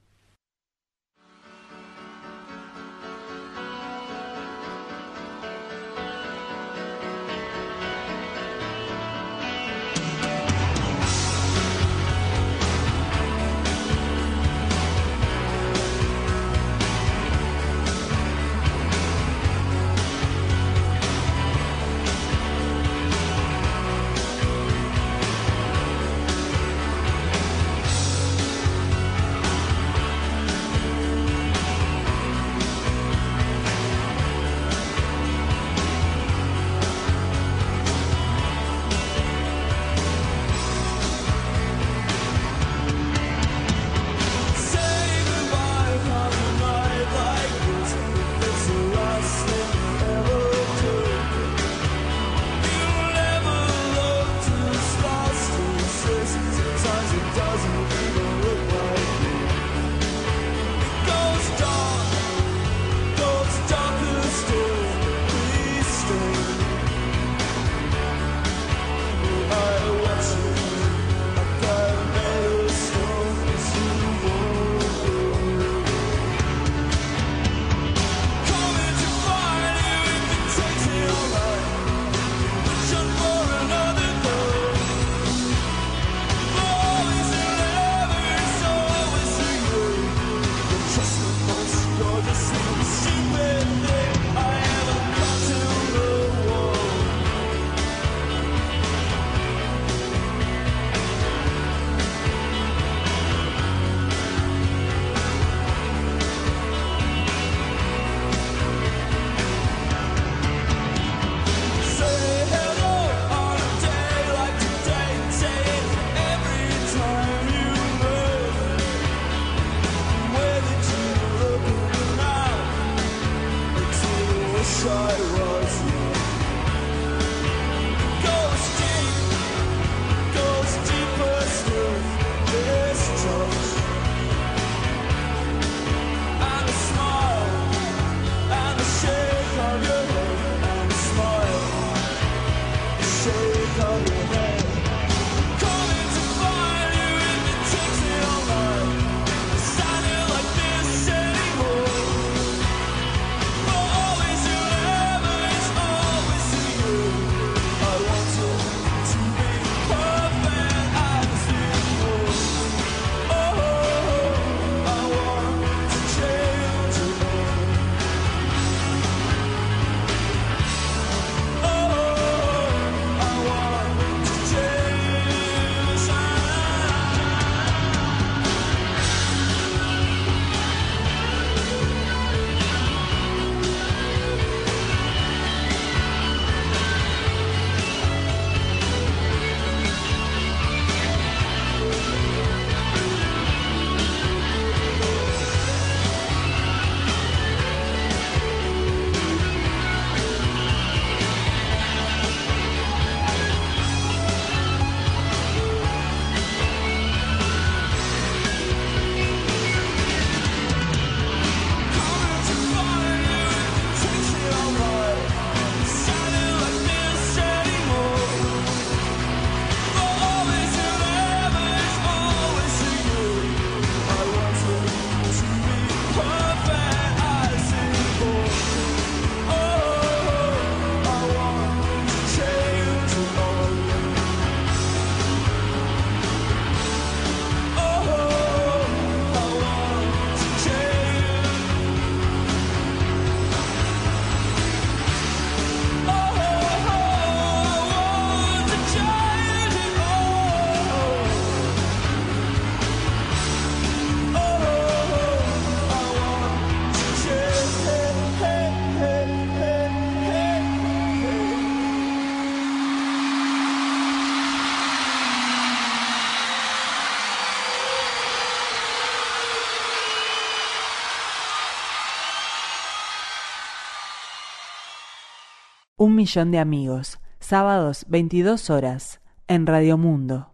Un 276.03 276.17
millón 276.17 276.51
de 276.51 276.59
amigos, 276.59 277.21
sábados 277.39 278.07
22 278.09 278.71
horas, 278.71 279.21
en 279.47 279.69
Radio 279.69 279.97
Mundo. 279.97 280.51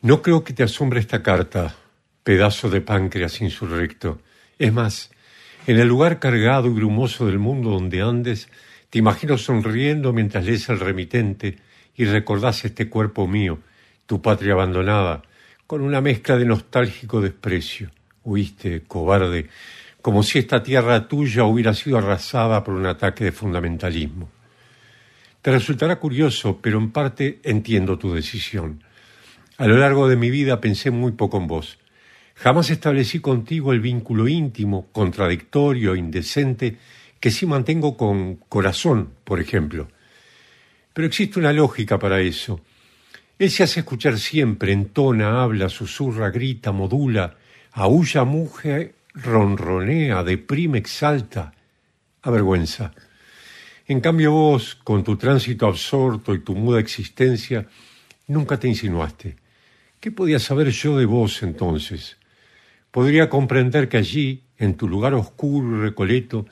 No 0.00 0.22
creo 0.22 0.42
que 0.42 0.54
te 0.54 0.62
asombre 0.62 1.00
esta 1.00 1.22
carta, 1.22 1.74
pedazo 2.22 2.70
de 2.70 2.80
páncreas 2.80 3.42
insurrecto. 3.42 4.22
Es 4.58 4.72
más, 4.72 5.10
en 5.66 5.78
el 5.78 5.86
lugar 5.86 6.18
cargado 6.18 6.68
y 6.68 6.70
brumoso 6.70 7.26
del 7.26 7.38
mundo 7.38 7.68
donde 7.68 8.00
andes, 8.00 8.48
te 8.88 8.98
imagino 8.98 9.36
sonriendo 9.36 10.14
mientras 10.14 10.46
lees 10.46 10.66
el 10.70 10.80
remitente 10.80 11.58
y 11.94 12.06
recordás 12.06 12.64
este 12.64 12.88
cuerpo 12.88 13.26
mío, 13.26 13.58
tu 14.06 14.22
patria 14.22 14.54
abandonada, 14.54 15.20
con 15.66 15.82
una 15.82 16.00
mezcla 16.00 16.38
de 16.38 16.46
nostálgico 16.46 17.20
desprecio. 17.20 17.90
Huiste, 18.24 18.84
cobarde, 18.88 19.46
como 20.00 20.22
si 20.22 20.38
esta 20.38 20.62
tierra 20.62 21.06
tuya 21.06 21.44
hubiera 21.44 21.74
sido 21.74 21.98
arrasada 21.98 22.64
por 22.64 22.72
un 22.72 22.86
ataque 22.86 23.24
de 23.24 23.32
fundamentalismo. 23.32 24.39
Te 25.42 25.50
resultará 25.50 25.96
curioso, 25.96 26.58
pero 26.60 26.78
en 26.78 26.90
parte 26.90 27.40
entiendo 27.44 27.98
tu 27.98 28.12
decisión. 28.12 28.82
A 29.56 29.66
lo 29.66 29.78
largo 29.78 30.08
de 30.08 30.16
mi 30.16 30.30
vida 30.30 30.60
pensé 30.60 30.90
muy 30.90 31.12
poco 31.12 31.38
en 31.38 31.46
vos. 31.46 31.78
Jamás 32.34 32.70
establecí 32.70 33.20
contigo 33.20 33.72
el 33.72 33.80
vínculo 33.80 34.28
íntimo, 34.28 34.88
contradictorio, 34.92 35.94
indecente, 35.96 36.76
que 37.20 37.30
sí 37.30 37.46
mantengo 37.46 37.96
con 37.96 38.36
corazón, 38.36 39.10
por 39.24 39.40
ejemplo. 39.40 39.88
Pero 40.92 41.06
existe 41.06 41.38
una 41.38 41.52
lógica 41.52 41.98
para 41.98 42.20
eso. 42.20 42.60
Él 43.38 43.50
se 43.50 43.62
hace 43.62 43.80
escuchar 43.80 44.18
siempre, 44.18 44.72
entona, 44.72 45.42
habla, 45.42 45.70
susurra, 45.70 46.30
grita, 46.30 46.72
modula, 46.72 47.36
aúlla, 47.72 48.24
muge, 48.24 48.94
ronronea, 49.14 50.22
deprime, 50.22 50.78
exalta, 50.78 51.52
avergüenza. 52.22 52.92
En 53.90 54.00
cambio 54.00 54.30
vos, 54.30 54.76
con 54.84 55.02
tu 55.02 55.16
tránsito 55.16 55.66
absorto 55.66 56.32
y 56.32 56.44
tu 56.44 56.54
muda 56.54 56.78
existencia, 56.78 57.66
nunca 58.28 58.56
te 58.56 58.68
insinuaste. 58.68 59.34
¿Qué 59.98 60.12
podía 60.12 60.38
saber 60.38 60.70
yo 60.70 60.96
de 60.96 61.06
vos 61.06 61.42
entonces? 61.42 62.16
Podría 62.92 63.28
comprender 63.28 63.88
que 63.88 63.96
allí, 63.96 64.44
en 64.58 64.76
tu 64.76 64.86
lugar 64.86 65.14
oscuro 65.14 65.76
y 65.76 65.80
recoleto, 65.80 66.46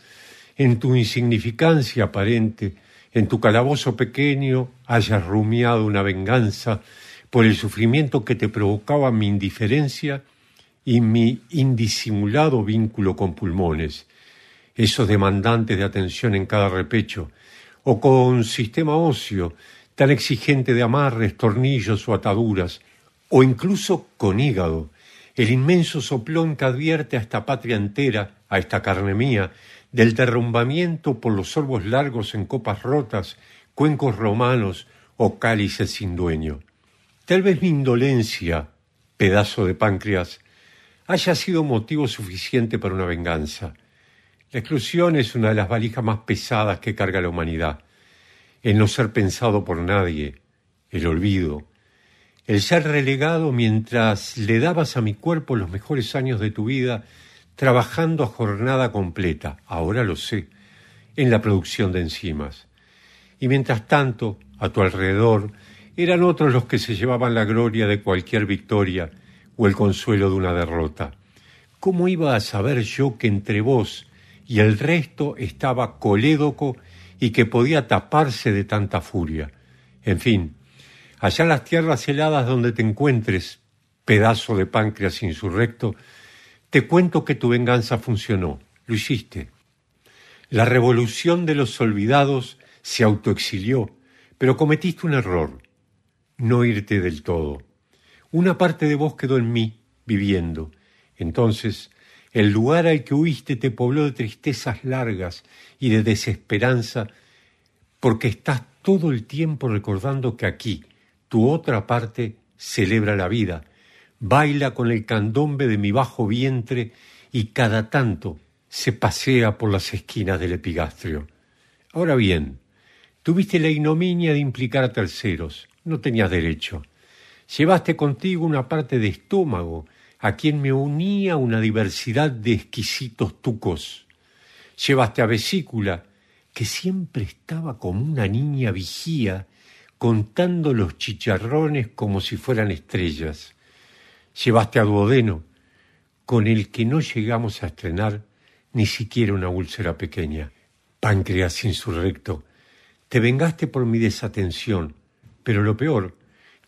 en 0.56 0.80
tu 0.80 0.96
insignificancia 0.96 2.06
aparente, 2.06 2.74
en 3.12 3.28
tu 3.28 3.38
calabozo 3.38 3.94
pequeño, 3.94 4.72
hayas 4.86 5.24
rumiado 5.24 5.86
una 5.86 6.02
venganza 6.02 6.80
por 7.30 7.44
el 7.44 7.54
sufrimiento 7.54 8.24
que 8.24 8.34
te 8.34 8.48
provocaba 8.48 9.12
mi 9.12 9.28
indiferencia 9.28 10.24
y 10.84 11.00
mi 11.00 11.42
indisimulado 11.50 12.64
vínculo 12.64 13.14
con 13.14 13.34
pulmones, 13.36 14.08
esos 14.84 15.08
demandantes 15.08 15.76
de 15.76 15.82
atención 15.82 16.36
en 16.36 16.46
cada 16.46 16.68
repecho, 16.68 17.30
o 17.82 18.00
con 18.00 18.44
sistema 18.44 18.96
óseo 18.96 19.54
tan 19.96 20.10
exigente 20.10 20.72
de 20.72 20.82
amarres, 20.82 21.36
tornillos 21.36 22.06
o 22.06 22.14
ataduras, 22.14 22.80
o 23.28 23.42
incluso 23.42 24.06
con 24.16 24.38
hígado, 24.38 24.90
el 25.34 25.50
inmenso 25.50 26.00
soplón 26.00 26.54
que 26.54 26.64
advierte 26.64 27.16
a 27.16 27.20
esta 27.20 27.44
patria 27.44 27.74
entera, 27.74 28.38
a 28.48 28.58
esta 28.58 28.80
carne 28.80 29.14
mía, 29.14 29.50
del 29.90 30.14
derrumbamiento 30.14 31.20
por 31.20 31.32
los 31.32 31.50
sorbos 31.50 31.84
largos 31.84 32.36
en 32.36 32.46
copas 32.46 32.82
rotas, 32.84 33.36
cuencos 33.74 34.14
romanos 34.14 34.86
o 35.16 35.40
cálices 35.40 35.90
sin 35.90 36.14
dueño. 36.14 36.60
Tal 37.24 37.42
vez 37.42 37.60
mi 37.60 37.68
indolencia, 37.68 38.68
pedazo 39.16 39.66
de 39.66 39.74
páncreas, 39.74 40.38
haya 41.08 41.34
sido 41.34 41.64
motivo 41.64 42.06
suficiente 42.06 42.78
para 42.78 42.94
una 42.94 43.06
venganza. 43.06 43.74
La 44.50 44.60
exclusión 44.60 45.16
es 45.16 45.34
una 45.34 45.50
de 45.50 45.54
las 45.54 45.68
valijas 45.68 46.02
más 46.02 46.20
pesadas 46.20 46.80
que 46.80 46.94
carga 46.94 47.20
la 47.20 47.28
humanidad. 47.28 47.80
El 48.62 48.78
no 48.78 48.88
ser 48.88 49.12
pensado 49.12 49.62
por 49.62 49.78
nadie, 49.78 50.36
el 50.90 51.06
olvido, 51.06 51.64
el 52.46 52.62
ser 52.62 52.84
relegado 52.84 53.52
mientras 53.52 54.38
le 54.38 54.58
dabas 54.58 54.96
a 54.96 55.02
mi 55.02 55.12
cuerpo 55.12 55.54
los 55.54 55.68
mejores 55.68 56.14
años 56.14 56.40
de 56.40 56.50
tu 56.50 56.64
vida 56.64 57.04
trabajando 57.56 58.24
a 58.24 58.28
jornada 58.28 58.90
completa, 58.90 59.58
ahora 59.66 60.02
lo 60.02 60.16
sé, 60.16 60.48
en 61.14 61.30
la 61.30 61.42
producción 61.42 61.92
de 61.92 62.00
enzimas. 62.00 62.68
Y 63.38 63.48
mientras 63.48 63.86
tanto, 63.86 64.38
a 64.58 64.70
tu 64.70 64.80
alrededor, 64.80 65.52
eran 65.94 66.22
otros 66.22 66.54
los 66.54 66.64
que 66.64 66.78
se 66.78 66.94
llevaban 66.94 67.34
la 67.34 67.44
gloria 67.44 67.86
de 67.86 68.00
cualquier 68.00 68.46
victoria 68.46 69.10
o 69.56 69.66
el 69.66 69.74
consuelo 69.74 70.30
de 70.30 70.36
una 70.36 70.54
derrota. 70.54 71.12
¿Cómo 71.80 72.08
iba 72.08 72.34
a 72.34 72.40
saber 72.40 72.80
yo 72.82 73.18
que 73.18 73.26
entre 73.26 73.60
vos 73.60 74.07
y 74.48 74.60
el 74.60 74.78
resto 74.78 75.36
estaba 75.36 75.98
colédoco 75.98 76.74
y 77.20 77.30
que 77.30 77.44
podía 77.44 77.86
taparse 77.86 78.50
de 78.50 78.64
tanta 78.64 79.02
furia? 79.02 79.52
En 80.02 80.18
fin, 80.18 80.56
allá 81.20 81.42
en 81.42 81.50
las 81.50 81.64
tierras 81.64 82.08
heladas 82.08 82.46
donde 82.46 82.72
te 82.72 82.80
encuentres, 82.80 83.60
pedazo 84.06 84.56
de 84.56 84.64
páncreas 84.64 85.22
insurrecto, 85.22 85.94
te 86.70 86.86
cuento 86.86 87.26
que 87.26 87.34
tu 87.34 87.50
venganza 87.50 87.98
funcionó, 87.98 88.58
lo 88.86 88.94
hiciste. 88.94 89.50
La 90.48 90.64
revolución 90.64 91.44
de 91.44 91.54
los 91.54 91.78
olvidados 91.82 92.58
se 92.80 93.04
autoexilió, 93.04 93.90
pero 94.38 94.56
cometiste 94.56 95.06
un 95.06 95.12
error, 95.12 95.62
no 96.38 96.64
irte 96.64 97.00
del 97.00 97.22
todo. 97.22 97.62
Una 98.30 98.56
parte 98.56 98.86
de 98.86 98.94
vos 98.94 99.14
quedó 99.14 99.36
en 99.36 99.52
mí, 99.52 99.82
viviendo. 100.06 100.70
Entonces, 101.16 101.90
el 102.38 102.52
lugar 102.52 102.86
al 102.86 103.02
que 103.02 103.14
huiste 103.14 103.56
te 103.56 103.72
pobló 103.72 104.04
de 104.04 104.12
tristezas 104.12 104.84
largas 104.84 105.42
y 105.80 105.88
de 105.88 106.04
desesperanza, 106.04 107.08
porque 107.98 108.28
estás 108.28 108.62
todo 108.82 109.10
el 109.10 109.24
tiempo 109.24 109.66
recordando 109.68 110.36
que 110.36 110.46
aquí, 110.46 110.84
tu 111.28 111.48
otra 111.48 111.88
parte, 111.88 112.36
celebra 112.56 113.16
la 113.16 113.26
vida, 113.26 113.64
baila 114.20 114.72
con 114.72 114.92
el 114.92 115.04
candombe 115.04 115.66
de 115.66 115.78
mi 115.78 115.90
bajo 115.90 116.28
vientre 116.28 116.92
y 117.32 117.46
cada 117.46 117.90
tanto 117.90 118.38
se 118.68 118.92
pasea 118.92 119.58
por 119.58 119.72
las 119.72 119.92
esquinas 119.92 120.38
del 120.38 120.52
epigastrio. 120.52 121.26
Ahora 121.92 122.14
bien, 122.14 122.60
tuviste 123.24 123.58
la 123.58 123.68
ignominia 123.68 124.32
de 124.32 124.38
implicar 124.38 124.84
a 124.84 124.92
terceros, 124.92 125.68
no 125.82 125.98
tenías 125.98 126.30
derecho. 126.30 126.82
Llevaste 127.56 127.96
contigo 127.96 128.46
una 128.46 128.68
parte 128.68 129.00
de 129.00 129.08
estómago 129.08 129.86
a 130.18 130.36
quien 130.36 130.60
me 130.60 130.72
unía 130.72 131.36
una 131.36 131.60
diversidad 131.60 132.30
de 132.30 132.52
exquisitos 132.52 133.40
tucos. 133.40 134.06
Llevaste 134.86 135.22
a 135.22 135.26
vesícula, 135.26 136.04
que 136.52 136.64
siempre 136.64 137.24
estaba 137.24 137.78
como 137.78 138.02
una 138.04 138.26
niña 138.26 138.72
vigía, 138.72 139.46
contando 139.96 140.72
los 140.74 140.98
chicharrones 140.98 141.88
como 141.88 142.20
si 142.20 142.36
fueran 142.36 142.70
estrellas 142.70 143.54
llevaste 144.44 144.78
a 144.78 144.84
Duodeno, 144.84 145.44
con 146.24 146.46
el 146.46 146.70
que 146.70 146.84
no 146.84 147.00
llegamos 147.00 147.62
a 147.62 147.68
estrenar 147.68 148.24
ni 148.72 148.86
siquiera 148.86 149.32
una 149.32 149.48
úlcera 149.48 149.96
pequeña. 149.96 150.52
Páncreas 151.00 151.64
insurrecto, 151.64 152.44
te 153.08 153.20
vengaste 153.20 153.66
por 153.66 153.86
mi 153.86 153.98
desatención, 153.98 154.94
pero 155.42 155.62
lo 155.62 155.76
peor 155.76 156.16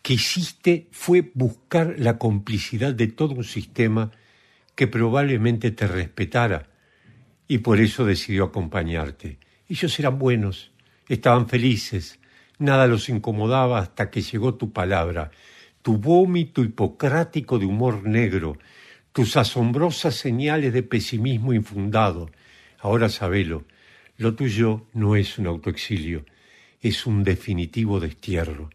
que 0.01 0.13
hiciste 0.13 0.87
fue 0.91 1.31
buscar 1.33 1.95
la 1.97 2.17
complicidad 2.17 2.93
de 2.93 3.07
todo 3.07 3.35
un 3.35 3.43
sistema 3.43 4.11
que 4.75 4.87
probablemente 4.87 5.71
te 5.71 5.87
respetara 5.87 6.69
y 7.47 7.59
por 7.59 7.79
eso 7.79 8.05
decidió 8.05 8.45
acompañarte. 8.45 9.37
Ellos 9.67 9.99
eran 9.99 10.17
buenos, 10.17 10.71
estaban 11.07 11.47
felices, 11.47 12.19
nada 12.57 12.87
los 12.87 13.09
incomodaba 13.09 13.79
hasta 13.79 14.09
que 14.09 14.21
llegó 14.21 14.55
tu 14.55 14.71
palabra 14.71 15.31
tu 15.81 15.97
vómito 15.97 16.63
hipocrático 16.63 17.57
de 17.57 17.65
humor 17.65 18.03
negro, 18.03 18.57
tus 19.11 19.35
asombrosas 19.37 20.15
señales 20.15 20.73
de 20.73 20.83
pesimismo 20.83 21.53
infundado. 21.53 22.29
Ahora 22.79 23.09
sabelo, 23.09 23.65
lo 24.17 24.35
tuyo 24.35 24.85
no 24.93 25.15
es 25.15 25.37
un 25.37 25.47
autoexilio, 25.47 26.25
es 26.81 27.05
un 27.05 27.23
definitivo 27.23 27.99
destierro. 27.99 28.69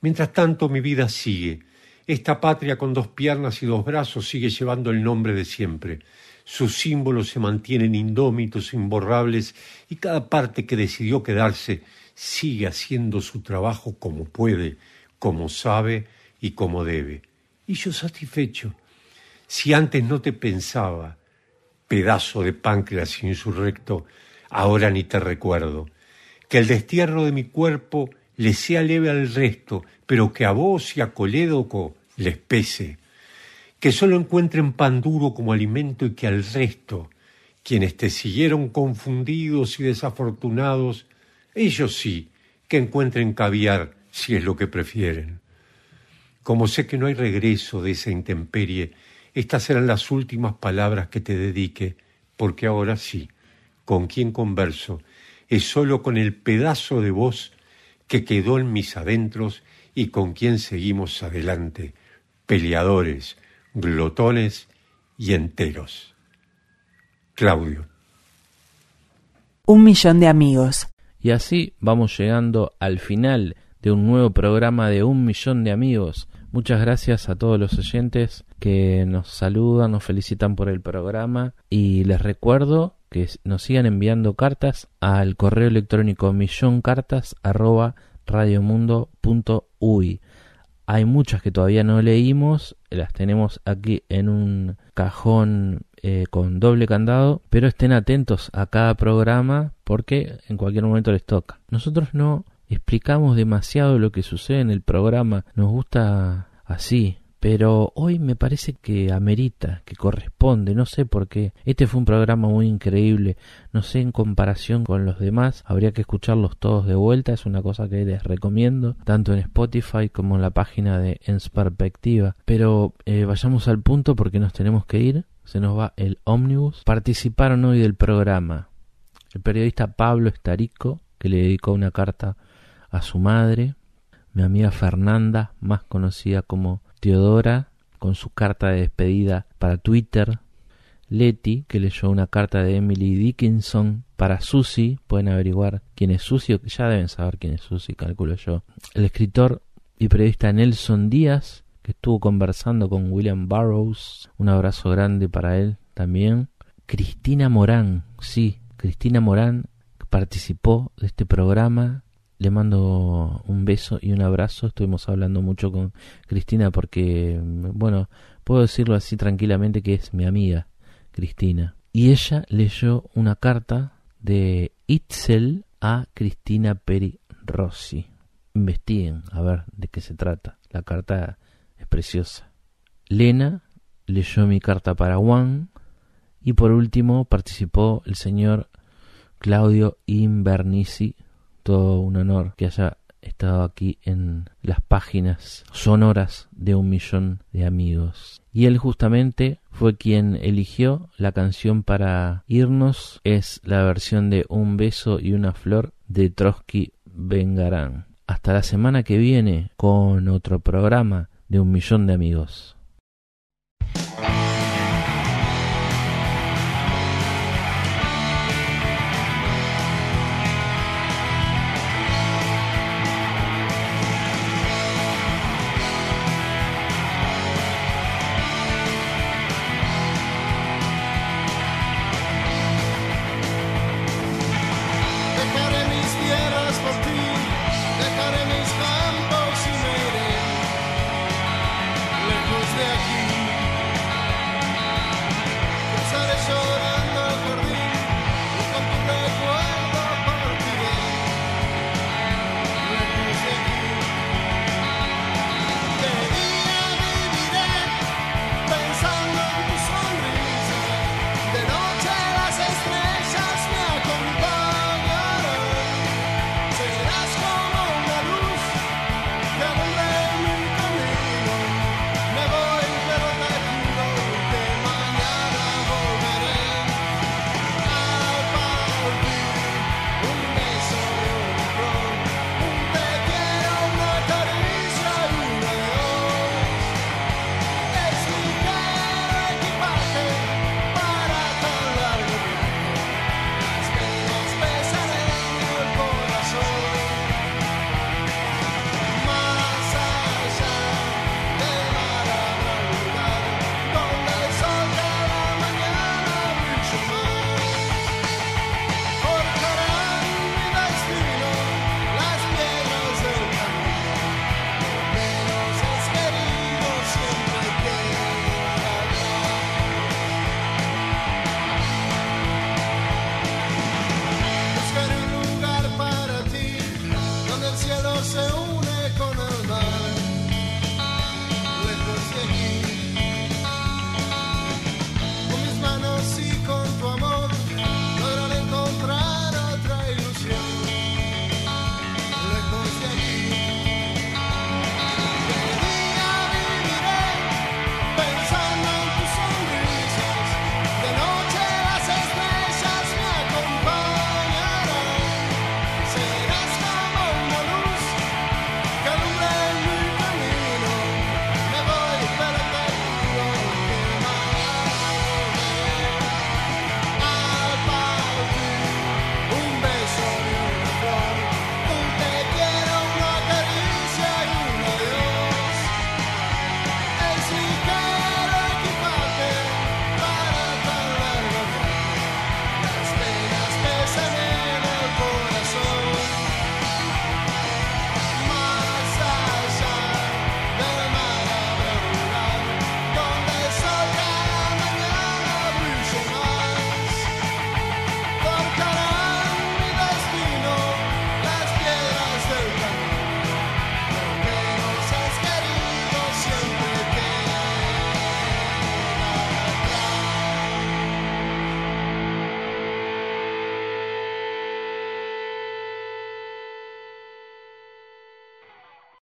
Mientras 0.00 0.32
tanto 0.32 0.68
mi 0.68 0.80
vida 0.80 1.08
sigue. 1.08 1.60
Esta 2.06 2.40
patria 2.40 2.78
con 2.78 2.94
dos 2.94 3.08
piernas 3.08 3.62
y 3.62 3.66
dos 3.66 3.84
brazos 3.84 4.28
sigue 4.28 4.48
llevando 4.48 4.90
el 4.90 5.02
nombre 5.02 5.34
de 5.34 5.44
siempre. 5.44 5.98
Sus 6.44 6.76
símbolos 6.76 7.28
se 7.28 7.40
mantienen 7.40 7.94
indómitos, 7.94 8.72
imborrables, 8.72 9.54
y 9.90 9.96
cada 9.96 10.28
parte 10.30 10.64
que 10.64 10.76
decidió 10.76 11.22
quedarse 11.22 11.82
sigue 12.14 12.66
haciendo 12.66 13.20
su 13.20 13.42
trabajo 13.42 13.98
como 13.98 14.24
puede, 14.24 14.78
como 15.18 15.48
sabe 15.48 16.06
y 16.40 16.52
como 16.52 16.84
debe. 16.84 17.22
Y 17.66 17.74
yo 17.74 17.92
satisfecho. 17.92 18.74
Si 19.46 19.74
antes 19.74 20.02
no 20.02 20.22
te 20.22 20.32
pensaba, 20.32 21.18
pedazo 21.86 22.42
de 22.42 22.52
páncreas 22.52 23.22
insurrecto, 23.22 24.06
ahora 24.48 24.90
ni 24.90 25.04
te 25.04 25.20
recuerdo. 25.20 25.86
Que 26.48 26.58
el 26.58 26.66
destierro 26.66 27.24
de 27.24 27.32
mi 27.32 27.44
cuerpo 27.44 28.10
le 28.38 28.54
sea 28.54 28.82
leve 28.82 29.10
al 29.10 29.32
resto, 29.34 29.84
pero 30.06 30.32
que 30.32 30.44
a 30.46 30.52
vos 30.52 30.96
y 30.96 31.00
a 31.00 31.12
Colédoco 31.12 31.96
les 32.16 32.38
pese. 32.38 32.96
Que 33.80 33.92
solo 33.92 34.16
encuentren 34.16 34.72
pan 34.72 35.00
duro 35.00 35.34
como 35.34 35.52
alimento 35.52 36.06
y 36.06 36.12
que 36.12 36.28
al 36.28 36.44
resto, 36.44 37.10
quienes 37.64 37.96
te 37.96 38.10
siguieron 38.10 38.68
confundidos 38.70 39.78
y 39.80 39.82
desafortunados, 39.82 41.06
Ellos 41.54 41.96
sí, 41.96 42.28
que 42.68 42.76
encuentren 42.76 43.32
caviar 43.32 43.94
si 44.12 44.36
es 44.36 44.44
lo 44.44 44.54
que 44.54 44.68
prefieren. 44.68 45.40
Como 46.44 46.68
sé 46.68 46.86
que 46.86 46.96
no 46.96 47.06
hay 47.06 47.14
regreso 47.14 47.82
de 47.82 47.90
esa 47.90 48.10
intemperie, 48.10 48.92
estas 49.34 49.64
serán 49.64 49.88
las 49.88 50.12
últimas 50.12 50.54
palabras 50.54 51.08
que 51.08 51.20
te 51.20 51.36
dedique, 51.36 51.96
porque 52.36 52.66
ahora 52.66 52.96
sí, 52.96 53.28
con 53.84 54.06
quien 54.06 54.30
converso, 54.30 55.02
es 55.48 55.64
solo 55.64 56.02
con 56.02 56.16
el 56.16 56.34
pedazo 56.34 57.00
de 57.00 57.10
voz 57.10 57.57
que 58.08 58.24
quedó 58.24 58.58
en 58.58 58.72
mis 58.72 58.96
adentros 58.96 59.62
y 59.94 60.08
con 60.08 60.32
quien 60.32 60.58
seguimos 60.58 61.22
adelante, 61.22 61.94
peleadores, 62.46 63.36
glotones 63.74 64.68
y 65.16 65.34
enteros. 65.34 66.14
Claudio. 67.34 67.86
Un 69.66 69.84
millón 69.84 70.18
de 70.18 70.28
amigos. 70.28 70.88
Y 71.20 71.30
así 71.30 71.74
vamos 71.80 72.16
llegando 72.18 72.74
al 72.80 72.98
final 72.98 73.56
de 73.82 73.92
un 73.92 74.06
nuevo 74.06 74.30
programa 74.30 74.88
de 74.88 75.04
Un 75.04 75.24
millón 75.24 75.64
de 75.64 75.72
amigos. 75.72 76.28
Muchas 76.50 76.80
gracias 76.80 77.28
a 77.28 77.36
todos 77.36 77.60
los 77.60 77.78
oyentes 77.78 78.44
que 78.58 79.04
nos 79.06 79.28
saludan, 79.28 79.92
nos 79.92 80.04
felicitan 80.04 80.56
por 80.56 80.68
el 80.68 80.80
programa 80.80 81.54
y 81.68 82.04
les 82.04 82.22
recuerdo 82.22 82.97
que 83.10 83.28
nos 83.44 83.62
sigan 83.62 83.86
enviando 83.86 84.34
cartas 84.34 84.88
al 85.00 85.36
correo 85.36 85.68
electrónico 85.68 86.32
milloncartas 86.32 87.36
Hay 90.86 91.04
muchas 91.04 91.42
que 91.42 91.50
todavía 91.50 91.84
no 91.84 92.00
leímos, 92.00 92.76
las 92.90 93.12
tenemos 93.12 93.60
aquí 93.64 94.04
en 94.08 94.28
un 94.28 94.76
cajón 94.94 95.82
eh, 96.02 96.24
con 96.30 96.60
doble 96.60 96.86
candado, 96.86 97.42
pero 97.50 97.66
estén 97.66 97.92
atentos 97.92 98.50
a 98.52 98.66
cada 98.66 98.94
programa 98.94 99.72
porque 99.84 100.38
en 100.48 100.56
cualquier 100.56 100.84
momento 100.84 101.12
les 101.12 101.24
toca. 101.24 101.60
Nosotros 101.70 102.14
no 102.14 102.44
explicamos 102.68 103.36
demasiado 103.36 103.98
lo 103.98 104.12
que 104.12 104.22
sucede 104.22 104.60
en 104.60 104.70
el 104.70 104.82
programa, 104.82 105.44
nos 105.54 105.70
gusta 105.70 106.48
así, 106.64 107.18
pero 107.40 107.92
hoy 107.94 108.18
me 108.18 108.36
parece 108.36 108.72
que 108.74 109.12
amerita, 109.12 109.82
que 109.84 109.96
corresponde, 109.96 110.74
no 110.74 110.86
sé 110.86 111.06
por 111.06 111.28
qué. 111.28 111.52
Este 111.64 111.86
fue 111.86 111.98
un 111.98 112.04
programa 112.04 112.48
muy 112.48 112.66
increíble, 112.66 113.36
no 113.72 113.82
sé 113.82 114.00
en 114.00 114.12
comparación 114.12 114.84
con 114.84 115.04
los 115.04 115.18
demás, 115.18 115.62
habría 115.66 115.92
que 115.92 116.00
escucharlos 116.00 116.56
todos 116.58 116.86
de 116.86 116.94
vuelta, 116.94 117.32
es 117.32 117.46
una 117.46 117.62
cosa 117.62 117.88
que 117.88 118.04
les 118.04 118.22
recomiendo, 118.24 118.96
tanto 119.04 119.32
en 119.32 119.40
Spotify 119.40 120.08
como 120.08 120.36
en 120.36 120.42
la 120.42 120.50
página 120.50 120.98
de 120.98 121.20
Ens 121.24 121.48
Perspectiva. 121.48 122.36
Pero 122.44 122.94
eh, 123.04 123.24
vayamos 123.24 123.68
al 123.68 123.80
punto 123.80 124.16
porque 124.16 124.40
nos 124.40 124.52
tenemos 124.52 124.86
que 124.86 125.00
ir, 125.00 125.24
se 125.44 125.60
nos 125.60 125.78
va 125.78 125.94
el 125.96 126.18
ómnibus. 126.24 126.82
Participaron 126.84 127.64
hoy 127.64 127.78
del 127.78 127.94
programa 127.94 128.68
el 129.34 129.42
periodista 129.42 129.88
Pablo 129.88 130.28
Estarico, 130.28 131.00
que 131.18 131.28
le 131.28 131.38
dedicó 131.38 131.72
una 131.72 131.90
carta 131.90 132.36
a 132.90 133.02
su 133.02 133.18
madre, 133.18 133.74
mi 134.32 134.42
amiga 134.42 134.70
Fernanda, 134.70 135.52
más 135.60 135.84
conocida 135.84 136.42
como 136.42 136.80
Teodora, 137.00 137.70
con 137.98 138.14
su 138.14 138.30
carta 138.30 138.68
de 138.68 138.80
despedida 138.80 139.46
para 139.58 139.78
Twitter, 139.78 140.40
Leti, 141.08 141.64
que 141.68 141.80
leyó 141.80 142.10
una 142.10 142.26
carta 142.26 142.62
de 142.62 142.76
Emily 142.76 143.14
Dickinson 143.14 144.04
para 144.16 144.40
Susie, 144.40 144.98
pueden 145.06 145.28
averiguar 145.28 145.82
quién 145.94 146.10
es 146.10 146.22
Susie, 146.22 146.60
ya 146.64 146.88
deben 146.88 147.08
saber 147.08 147.38
quién 147.38 147.54
es 147.54 147.62
Susie, 147.62 147.94
calculo 147.94 148.34
yo. 148.34 148.62
El 148.94 149.04
escritor 149.04 149.62
y 149.98 150.08
periodista 150.08 150.52
Nelson 150.52 151.08
Díaz, 151.08 151.64
que 151.82 151.92
estuvo 151.92 152.20
conversando 152.20 152.88
con 152.88 153.10
William 153.10 153.48
Burroughs, 153.48 154.30
un 154.36 154.48
abrazo 154.48 154.90
grande 154.90 155.28
para 155.28 155.58
él 155.58 155.78
también. 155.94 156.48
Cristina 156.86 157.48
Morán, 157.48 158.04
sí, 158.20 158.60
Cristina 158.76 159.20
Morán 159.20 159.66
participó 160.10 160.92
de 160.98 161.06
este 161.06 161.26
programa 161.26 162.04
le 162.38 162.50
mando 162.50 163.42
un 163.46 163.64
beso 163.64 163.98
y 164.00 164.12
un 164.12 164.22
abrazo. 164.22 164.68
Estuvimos 164.68 165.08
hablando 165.08 165.42
mucho 165.42 165.70
con 165.72 165.92
Cristina 166.26 166.70
porque, 166.70 167.40
bueno, 167.42 168.08
puedo 168.44 168.62
decirlo 168.62 168.94
así 168.94 169.16
tranquilamente 169.16 169.82
que 169.82 169.94
es 169.94 170.14
mi 170.14 170.24
amiga, 170.24 170.68
Cristina. 171.10 171.76
Y 171.92 172.10
ella 172.10 172.44
leyó 172.48 173.04
una 173.14 173.34
carta 173.36 173.92
de 174.20 174.72
Itzel 174.86 175.64
a 175.80 176.06
Cristina 176.14 176.76
Peri 176.76 177.18
Rossi. 177.44 178.06
Investiguen 178.54 179.22
a 179.32 179.42
ver 179.42 179.64
de 179.76 179.88
qué 179.88 180.00
se 180.00 180.14
trata. 180.14 180.58
La 180.70 180.82
carta 180.82 181.38
es 181.76 181.86
preciosa. 181.86 182.50
Lena 183.08 183.62
leyó 184.06 184.46
mi 184.46 184.60
carta 184.60 184.94
para 184.94 185.16
Juan. 185.16 185.70
Y 186.40 186.52
por 186.52 186.70
último 186.70 187.24
participó 187.24 188.02
el 188.06 188.14
señor 188.14 188.70
Claudio 189.38 189.98
Invernici 190.06 191.16
todo 191.68 192.00
un 192.00 192.16
honor 192.16 192.54
que 192.56 192.64
haya 192.64 192.96
estado 193.20 193.62
aquí 193.62 193.98
en 194.02 194.48
las 194.62 194.80
páginas 194.80 195.64
sonoras 195.70 196.48
de 196.50 196.74
un 196.74 196.88
millón 196.88 197.42
de 197.52 197.66
amigos. 197.66 198.40
Y 198.54 198.64
él 198.64 198.78
justamente 198.78 199.60
fue 199.70 199.98
quien 199.98 200.36
eligió 200.36 201.10
la 201.18 201.32
canción 201.32 201.82
para 201.82 202.42
irnos. 202.46 203.20
Es 203.22 203.60
la 203.64 203.82
versión 203.82 204.30
de 204.30 204.46
Un 204.48 204.78
beso 204.78 205.20
y 205.20 205.34
una 205.34 205.52
flor 205.52 205.92
de 206.06 206.30
Trotsky 206.30 206.92
Vengarán. 207.04 208.06
Hasta 208.26 208.54
la 208.54 208.62
semana 208.62 209.02
que 209.02 209.18
viene 209.18 209.70
con 209.76 210.26
otro 210.28 210.60
programa 210.60 211.28
de 211.48 211.60
un 211.60 211.70
millón 211.70 212.06
de 212.06 212.14
amigos. 212.14 212.77